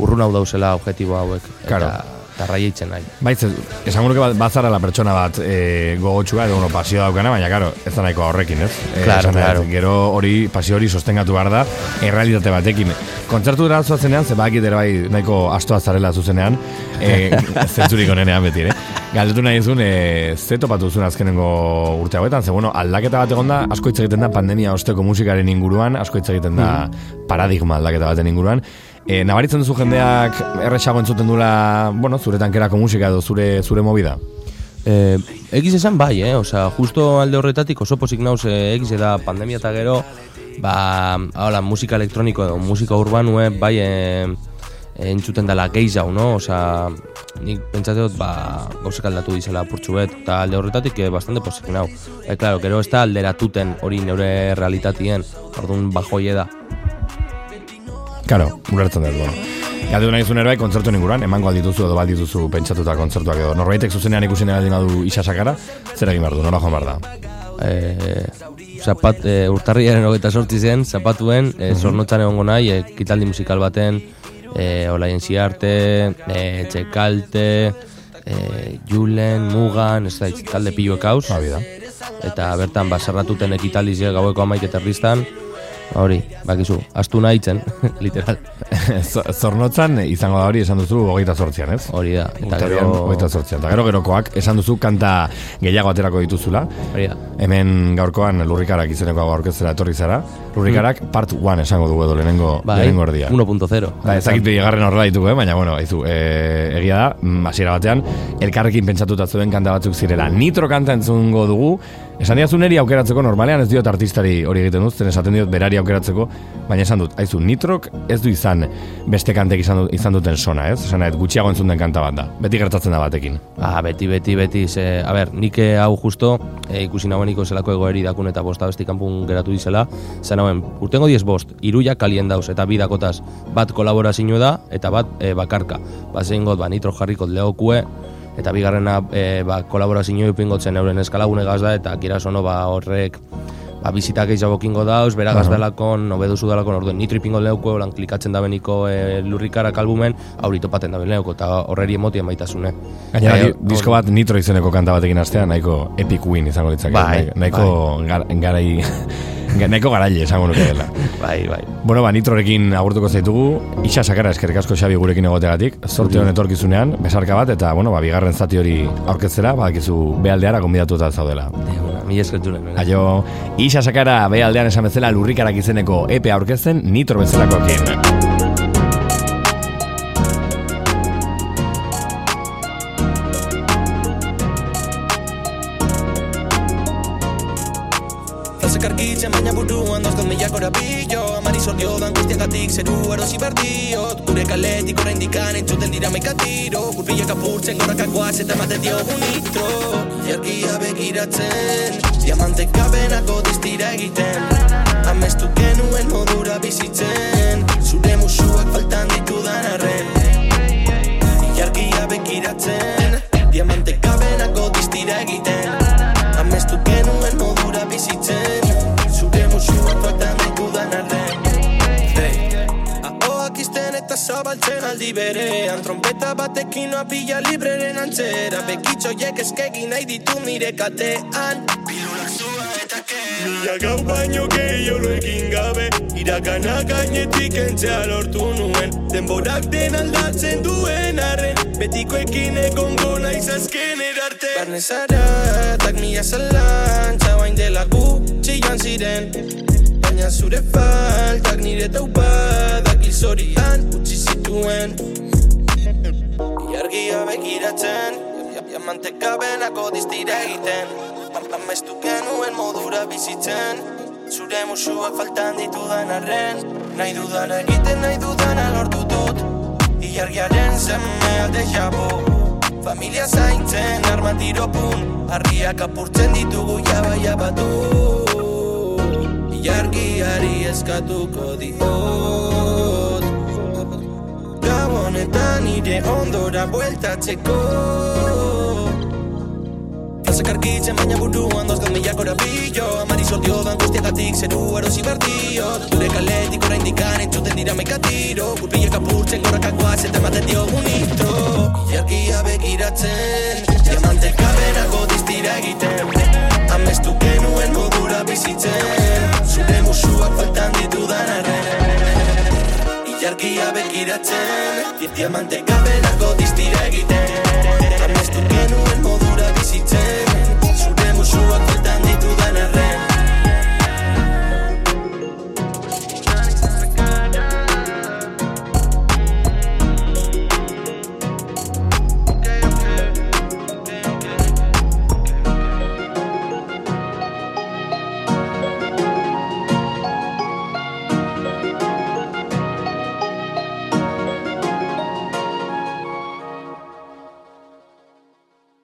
urrun 0.00 0.20
hau 0.24 0.32
dauzela 0.34 0.74
objektibo 0.78 1.16
hauek. 1.18 1.42
Claro. 1.66 1.86
Eta, 1.86 2.20
eta 2.34 2.46
raieitzen 2.50 2.88
nahi. 2.90 3.04
Baitz, 3.22 3.44
esan 3.86 4.02
guruke 4.02 4.18
bat, 4.18 4.32
bazara 4.38 4.70
la 4.72 4.80
pertsona 4.82 5.12
bat 5.14 5.38
e, 5.38 5.96
gogotxua, 6.02 6.48
edo, 6.48 6.56
bueno, 6.58 6.70
pasio 6.72 6.98
daukana, 7.04 7.30
baina, 7.30 7.48
karo, 7.52 7.68
ez 7.86 7.92
da 7.94 8.02
nahiko 8.02 8.24
horrekin, 8.26 8.64
ez? 8.66 8.72
E, 8.90 9.04
Claro, 9.04 9.28
esan 9.28 9.38
claro. 9.38 9.62
Gero 9.70 9.92
hori, 10.16 10.32
pasio 10.52 10.74
hori 10.76 10.88
sostengatu 10.90 11.36
behar 11.36 11.52
da, 11.52 11.62
errealitate 12.02 12.50
batekin. 12.50 12.90
Kontzertu 13.30 13.68
dara 13.70 13.84
zuazenean, 13.86 14.26
ze 14.26 14.34
bakit 14.38 14.66
ere 14.66 14.74
bai 14.74 14.88
nahiko 15.14 15.44
astoa 15.54 15.78
zarela 15.80 16.10
zuzenean, 16.12 16.58
e, 17.00 17.30
zentzurik 17.76 18.10
onenean 18.10 18.42
beti, 18.48 18.66
ere? 18.66 18.74
Galdetu 19.14 19.44
nahi 19.46 19.60
zuen, 19.62 19.78
e, 19.78 20.34
ze 20.34 20.58
topatu 20.58 20.88
zuen 20.90 21.06
azkenengo 21.06 21.46
urte 22.02 22.18
hauetan, 22.18 22.42
ze 22.42 22.50
bueno, 22.50 22.72
aldaketa 22.74 23.20
bat 23.22 23.30
egon 23.36 23.52
da, 23.52 23.60
asko 23.70 23.92
hitz 23.92 24.00
egiten 24.02 24.26
da 24.26 24.30
pandemia 24.34 24.72
osteko 24.74 25.06
musikaren 25.06 25.48
inguruan, 25.52 25.94
asko 26.00 26.18
hitz 26.18 26.32
egiten 26.34 26.58
da 26.58 26.88
paradigma 27.30 27.78
aldaketa 27.78 28.10
baten 28.10 28.26
inguruan, 28.26 28.64
E, 29.04 29.20
nabaritzen 29.24 29.60
duzu 29.60 29.74
jendeak 29.76 30.38
erresago 30.64 31.02
entzuten 31.02 31.28
dula, 31.28 31.92
bueno, 31.92 32.18
zure 32.18 32.38
tankerako 32.40 32.78
musika 32.80 33.10
edo 33.12 33.20
zure 33.20 33.62
zure 33.62 33.82
movida? 33.84 34.16
Eh, 34.86 35.18
egiz 35.52 35.74
esan 35.76 35.98
bai, 36.00 36.22
eh? 36.22 36.34
Osea, 36.36 36.70
justo 36.76 37.20
alde 37.20 37.36
horretatik 37.36 37.80
oso 37.80 37.98
pozik 38.00 38.20
nauz 38.24 38.44
eh, 38.48 38.74
egiz 38.74 38.92
eta 38.96 39.16
pandemia 39.24 39.60
eta 39.60 39.72
gero, 39.76 39.98
ba, 40.64 41.16
hola, 41.46 41.60
musika 41.60 41.96
elektroniko 41.96 42.44
edo 42.44 42.56
musika 42.60 42.96
urbanue, 42.96 43.50
bai, 43.60 43.74
eh, 43.80 44.28
entzuten 45.04 45.48
dela 45.48 45.68
geizau, 45.68 46.10
no? 46.12 46.34
Osea, 46.36 46.88
nik 47.44 47.60
pentsate 47.72 48.04
dut, 48.06 48.16
ba, 48.20 48.68
gauzak 48.84 49.08
aldatu 49.10 49.34
dizela 49.36 49.64
purtsu 49.68 49.96
bet, 49.98 50.12
eta 50.22 50.42
alde 50.44 50.56
horretatik 50.60 51.00
eh, 51.00 51.10
bastante 51.12 51.44
pozik 51.44 51.68
nau. 51.72 51.84
E, 52.24 52.36
claro, 52.36 52.60
gero 52.62 52.80
ez 52.80 52.88
da 52.92 53.02
alderatuten 53.04 53.76
hori 53.82 54.00
neure 54.04 54.54
realitatien, 54.54 55.24
orduan 55.60 55.90
bajoie 55.92 56.36
da. 56.36 56.48
Karo, 58.26 58.48
ulertzen 58.72 59.04
dut, 59.04 59.18
bueno. 59.18 59.32
Galdetu 59.90 60.10
nahi 60.14 60.24
zuen 60.24 60.40
bai, 60.46 60.56
kontzertu 60.56 60.90
inguruan, 60.90 61.22
emango 61.22 61.50
aldituzu 61.50 61.84
edo 61.86 61.94
baldituzu 61.98 62.48
pentsatuta 62.50 62.96
kontzertuak 62.96 63.38
edo. 63.42 63.54
Norbaitek 63.58 63.92
zuzenean 63.92 64.24
ikusi 64.24 64.48
nahi 64.48 64.72
badu 64.72 65.04
isasakara, 65.04 65.54
zer 65.94 66.14
egin 66.14 66.24
behar 66.24 66.38
du, 66.38 66.42
nola 66.42 66.60
joan 66.62 66.78
behar 66.78 66.92
da? 66.94 67.32
e, 67.62 68.26
zapat, 68.82 69.24
e, 69.24 69.48
urtarriaren 69.50 70.04
hogeita 70.04 70.30
sortzi 70.30 70.58
zen, 70.60 70.84
zapatuen, 70.84 71.52
e, 71.58 71.72
zornotzan 71.74 72.24
egongo 72.24 72.44
nahi, 72.44 72.70
e, 72.70 73.16
musikal 73.24 73.58
baten, 73.58 74.02
e, 74.54 74.88
olaien 74.90 75.20
ziarte, 75.20 76.14
e, 76.28 76.66
txekalte, 76.70 77.72
e, 78.24 78.80
julen, 78.90 79.48
mugan, 79.52 80.06
ez 80.06 80.18
da, 80.18 80.30
talde 80.50 80.72
piluek 80.72 81.04
hauz, 81.04 81.26
Ba, 81.28 81.40
eta 82.24 82.54
bertan 82.56 82.90
basarratuten 82.90 83.52
ekitaldi 83.52 83.94
gaueko 84.12 84.42
amaik 84.42 84.64
eta 84.64 84.80
hori, 86.00 86.18
bakizu, 86.46 86.78
astu 86.94 87.20
nahitzen, 87.22 87.60
literal, 88.04 88.38
Zornotzan 89.40 90.00
izango 90.04 90.38
da 90.40 90.46
hori 90.48 90.62
esan 90.64 90.80
duzu 90.82 91.02
hogeita 91.12 91.34
zortzian, 91.34 91.74
ez? 91.76 91.88
hori 91.94 92.14
da, 92.16 92.26
eta 92.40 92.60
gero, 92.62 92.86
hogeita 93.04 93.28
zortzian. 93.28 93.60
Eta 93.62 93.72
gero 93.74 93.84
gerokoak 93.86 94.32
esan 94.40 94.58
duzu 94.60 94.76
kanta 94.82 95.12
gehiago 95.62 95.92
aterako 95.92 96.24
dituzula. 96.24 96.64
hori 96.92 97.08
da, 97.10 97.18
Hemen 97.44 97.94
gaurkoan 97.98 98.44
lurrikarak 98.46 98.90
izeneko 98.94 99.24
hau 99.24 99.32
aurkeztera 99.34 99.74
etorri 99.74 99.94
zara. 99.94 100.20
Lurrikarak 100.54 101.02
part 101.12 101.34
1 101.34 101.64
esango 101.64 101.88
dugu 101.90 102.04
edo 102.06 102.14
lehenengo, 102.18 102.50
bai, 102.64 102.78
lehenengo 102.80 103.06
erdia. 103.08 103.30
1.0. 103.34 103.90
Ba, 104.04 104.16
ezakit 104.20 104.44
bigarren 104.46 104.86
horrela 104.86 105.06
ditugu, 105.10 105.32
eh? 105.32 105.36
baina, 105.38 105.56
bueno, 105.58 105.74
aizu, 105.74 106.04
e, 106.06 106.14
egia 106.78 107.00
da, 107.00 107.08
mm, 107.20 107.46
hasiera 107.50 107.74
batean, 107.78 108.04
elkarrekin 108.44 108.86
pentsatuta 108.86 109.26
zuen 109.26 109.50
kanta 109.50 109.74
batzuk 109.74 109.96
zirela. 109.98 110.28
Nitro 110.30 110.68
kanta 110.70 110.94
entzungo 110.94 111.46
dugu, 111.50 111.72
esan 112.20 112.38
diazu 112.38 112.58
neri 112.60 112.78
aukeratzeko, 112.78 113.22
normalean 113.24 113.64
ez 113.64 113.68
diot 113.70 113.86
artistari 113.90 114.36
hori 114.46 114.62
egiten 114.64 114.84
dut, 114.86 114.94
zen 114.94 115.10
esaten 115.10 115.34
diot 115.34 115.50
berari 115.50 115.78
aukeratzeko, 115.80 116.26
baina 116.68 116.84
esan 116.86 117.02
dut, 117.02 117.14
aizu, 117.20 117.40
nitrok 117.42 117.88
ez 118.12 118.20
du 118.22 118.30
izan 118.30 118.64
beste 119.10 119.34
kantek 119.36 119.60
izan, 119.64 119.82
du, 119.82 119.88
izan 119.96 120.16
duten 120.16 120.38
sona, 120.38 120.68
ez? 120.72 120.78
Esan 120.86 121.02
nahi, 121.02 121.14
gutxiago 121.18 121.50
entzun 121.52 121.70
den 121.70 121.80
kanta 121.80 122.04
bat 122.04 122.16
da. 122.18 122.26
Beti 122.44 122.60
gertatzen 122.62 122.94
da 122.94 123.02
batekin. 123.02 123.40
Ah, 123.58 123.80
beti, 123.84 124.08
beti, 124.10 124.36
beti, 124.38 124.64
ze, 124.68 124.86
a 125.04 125.12
ber, 125.16 125.34
nik 125.34 125.58
eh, 125.58 125.74
hau 125.82 125.98
justo, 126.00 126.36
e, 126.68 126.84
ikusi 126.84 127.10
nagoeniko 127.10 127.44
zelako 127.44 127.74
egoeri 127.74 128.04
dakun 128.06 128.30
eta 128.30 128.44
bosta 128.46 128.70
besti 128.70 128.86
kanpun 128.88 129.24
geratu 129.28 129.54
dizela, 129.54 129.86
zen 130.22 130.42
hauen, 130.42 130.62
urtengo 130.84 131.10
diez 131.10 131.24
bost, 131.26 131.52
iruia 131.62 131.96
kalien 131.98 132.30
dauz, 132.30 132.46
eta 132.52 132.66
bi 132.70 132.78
dakotaz, 132.80 133.18
bat 133.54 133.72
kolaborazio 133.74 134.38
da, 134.38 134.56
eta 134.70 134.90
bat 134.94 135.10
e, 135.20 135.34
bakarka. 135.34 135.80
Ba, 136.14 136.24
zein 136.24 136.46
got, 136.46 136.58
ba, 136.62 136.70
nitro 136.72 136.94
jarrikot 136.94 137.32
lehokue, 137.34 137.82
eta 138.38 138.52
bigarrena 138.52 139.00
e, 139.12 139.42
ba, 139.46 139.62
kolaborazio 139.64 140.28
ipingotzen 140.32 140.76
euren 140.76 140.98
eskalagune 140.98 141.44
da, 141.44 141.74
eta 141.74 141.96
kira 141.98 142.20
sono, 142.20 142.42
ba, 142.42 142.66
horrek, 142.68 143.18
ba, 143.82 143.90
bizitak 143.92 144.28
gehiago 144.28 144.58
kingo 144.58 144.84
dauz, 144.84 145.14
bera 145.14 145.32
gazdalakon, 145.34 146.08
nobeduzu 146.08 146.48
dalakon, 146.48 146.74
orduen 146.74 146.96
nitro 146.98 147.18
ipingo 147.18 147.40
leuko, 147.40 147.74
holan 147.76 147.92
klikatzen 147.92 148.32
da 148.32 148.40
beniko 148.40 148.88
e, 148.88 149.20
lurrikarak 149.22 149.76
albumen, 149.78 150.14
auri 150.42 150.58
topaten 150.60 150.90
da 150.90 150.98
leuko, 150.98 151.32
eta 151.32 151.50
horreri 151.68 151.94
emoti 151.94 152.18
emaitasune. 152.18 152.72
Gainera, 153.12 153.36
Eh, 153.38 153.44
di- 153.52 153.68
disko 153.74 153.90
bat 153.92 154.06
nitro 154.08 154.38
izeneko 154.38 154.70
kanta 154.70 154.92
batekin 154.92 155.18
astea, 155.18 155.44
nahiko 155.46 155.92
epic 155.98 156.24
win 156.26 156.46
izango 156.48 156.70
litzake. 156.70 156.94
Bai, 156.94 157.30
nahiko 157.36 158.02
gar, 158.08 158.24
garai, 158.40 158.82
nahiko 159.60 159.90
garaile 159.92 160.24
esango 160.24 160.48
nuke 160.50 160.64
dela. 160.72 160.86
Bai, 161.24 161.46
bai. 161.48 161.62
Bueno, 161.84 162.02
ba, 162.04 162.10
nitrorekin 162.12 162.74
agurtuko 162.76 163.08
zaitugu, 163.08 163.44
isa 163.88 164.04
sakara 164.04 164.32
eskerrik 164.34 164.58
asko 164.60 164.76
Xabi 164.76 164.98
gurekin 165.00 165.24
egotegatik, 165.24 165.78
sorte 165.88 166.18
honen 166.20 166.34
etorkizunean, 166.34 166.96
besarka 167.04 167.38
bat, 167.38 167.54
eta, 167.54 167.72
bueno, 167.76 167.92
ba, 167.94 168.02
bigarren 168.04 168.36
zati 168.36 168.60
hori 168.60 168.76
aurkezera, 169.06 169.54
badakizu 169.56 169.96
behaldeara 170.24 170.60
konbidatuta 170.64 171.10
zaudela. 171.12 171.48
Deuna, 171.54 172.04
mila 172.08 172.26
esker 172.26 172.44
julen. 172.44 172.68
Aio, 172.80 173.24
isa 173.56 173.82
sakara 173.82 174.20
behaldean 174.32 174.68
esan 174.72 174.90
bezala 174.90 175.12
lurrikarak 175.16 175.56
izeneko 175.64 176.04
epe 176.12 176.34
aurkezten 176.34 176.84
nitro 176.92 177.24
bezalakoekin. 177.24 178.23
Zeru 192.74 192.94
erosi 193.14 193.38
berdiot 193.38 194.22
Gure 194.26 194.44
kaletik 194.44 195.00
oraindik 195.00 195.36
entzuten 195.60 195.90
dira 195.92 196.10
maika 196.10 196.32
tiro. 196.42 196.80
Gurpilak 196.96 197.30
apurtzen 197.34 197.78
gorakakoaz 197.78 198.40
eta 198.42 198.54
ematen 198.54 198.80
diogu 198.82 199.18
nitro. 199.22 199.66
Jarkia 200.26 200.78
begiratzen 200.82 202.00
Diamante 202.24 202.66
kabenako 202.76 203.40
diztira 203.48 203.92
egiten. 203.92 204.42
Amestu 205.10 205.50
genuen 205.60 206.10
modura 206.10 206.58
bizitzen 206.58 207.64
Zure 207.82 208.16
musuak 208.16 208.72
faltan 208.74 209.08
ditudan 209.14 209.70
arren. 209.74 210.06
Ilargia 211.52 212.06
begiratzen 212.10 213.20
Diamante 213.52 213.98
kabenako 214.02 214.70
diztira 214.78 215.20
egiten 215.26 215.63
zabaltzen 224.54 224.84
aldi 224.84 225.12
berean 225.12 225.82
Trompeta 225.82 226.34
batekin 226.34 226.90
noa 226.90 227.04
pila 227.04 227.40
libreren 227.40 227.98
antzera. 227.98 228.62
Bekitxoiek 228.66 229.38
eskegi 229.38 229.86
nahi 229.86 230.04
ditu 230.06 230.38
nire 230.44 230.72
katean. 230.72 231.64
Pilulak 231.86 232.30
zua 232.30 232.66
eta 232.82 233.00
ke 233.02 233.20
Mila 233.44 233.78
gau 233.78 233.98
baino 234.04 234.46
gehiago 234.48 235.10
egin 235.16 235.50
gabe. 235.50 235.88
Irakana 236.16 236.82
gainetik 236.84 237.54
entzea 237.54 238.06
lortu 238.06 238.52
nuen. 238.58 238.90
Denborak 239.12 239.70
den 239.70 239.94
aldatzen 239.94 240.62
duen 240.62 241.18
arren. 241.18 241.56
Betikoekin 241.78 242.56
egongo 242.68 243.18
naiz 243.18 243.48
azken 243.48 244.00
erarte. 244.00 244.54
Barne 244.56 244.80
zara, 244.80 245.76
tak 245.78 246.00
mila 246.00 246.22
zalantza 246.22 247.36
Bain 247.38 247.54
dela 247.54 247.84
gutxi 247.84 248.60
joan 248.62 248.78
ziren. 248.78 249.30
Baina 250.00 250.30
zure 250.30 250.62
faltak 250.72 251.60
nire 251.60 251.88
taupadak 251.88 252.73
Ilzorian 253.14 253.78
utzi 253.94 254.16
zituen. 254.26 254.90
Iargia 256.74 257.20
begiratzen 257.28 258.16
Diamanteka 258.66 259.36
benako 259.38 259.84
diztira 259.94 260.40
egiten. 260.42 260.90
Am- 261.38 261.46
Amestu 261.58 261.94
genuen 262.02 262.56
modura 262.58 263.04
bizitzen 263.06 263.78
Zure 264.34 264.64
musuak 264.66 265.14
faltan 265.20 265.54
ditudan 265.62 266.10
arren. 266.10 266.58
Nahi 266.98 267.14
dudana 267.14 267.60
egiten 267.62 268.02
nahi 268.02 268.18
dudana 268.18 268.66
lortu 268.74 269.06
dut. 269.14 269.44
Ilargiaren 270.02 270.74
zeme 270.78 271.32
alde 271.44 271.62
jabo 271.70 272.08
Familia 272.82 273.28
zaintzen 273.28 274.04
armatiropun 274.10 275.06
Harriak 275.30 275.80
apurtzen 275.86 276.34
ditugu 276.34 276.80
jaba 276.90 277.14
jaba 277.22 277.50
du 277.60 277.70
Ilargiari 279.60 280.64
eskatuko 280.74 281.54
diot 281.62 282.73
Gabonetan 285.14 285.62
nire 285.62 286.02
ondora 286.10 286.66
bueltatzeko 286.66 287.56
zekarkitzen 290.34 290.96
baina 290.98 291.18
buruan 291.20 291.68
doz 291.70 291.76
gomilak 291.78 292.18
orapillo 292.18 292.86
Amari 293.02 293.24
sortio 293.24 293.60
dan 293.62 293.78
guztiagatik 293.78 294.34
zeru 294.34 294.62
erosi 294.80 295.04
berdio 295.06 295.68
Gure 295.92 296.08
kaletik 296.16 296.66
orain 296.66 296.82
dikan 296.82 297.20
entzuten 297.26 297.54
dira 297.60 297.76
mekatiro 297.78 298.48
Gurpilek 298.58 298.96
apurtzen 298.98 299.44
gorakakoa 299.46 299.94
zeta 299.96 300.18
ematen 300.18 300.48
diogu 300.50 300.82
nitro 300.88 301.36
Iarkia 301.94 302.42
begiratzen 302.48 303.62
Diamante 303.86 304.32
kabenako 304.40 305.04
diztira 305.12 305.54
egiten 305.62 306.74
Amestu 306.74 307.14
genuen 307.22 307.78
modura 307.78 308.24
bizitzen 308.26 309.46
Zure 309.46 309.78
musuak 309.86 310.34
faltan 310.40 310.74
ditudan 310.80 311.23
Begiratzen 314.04 315.14
Diamante 315.16 315.62
kabenako 315.64 316.34
diztira 316.36 316.84
egiten 316.90 317.43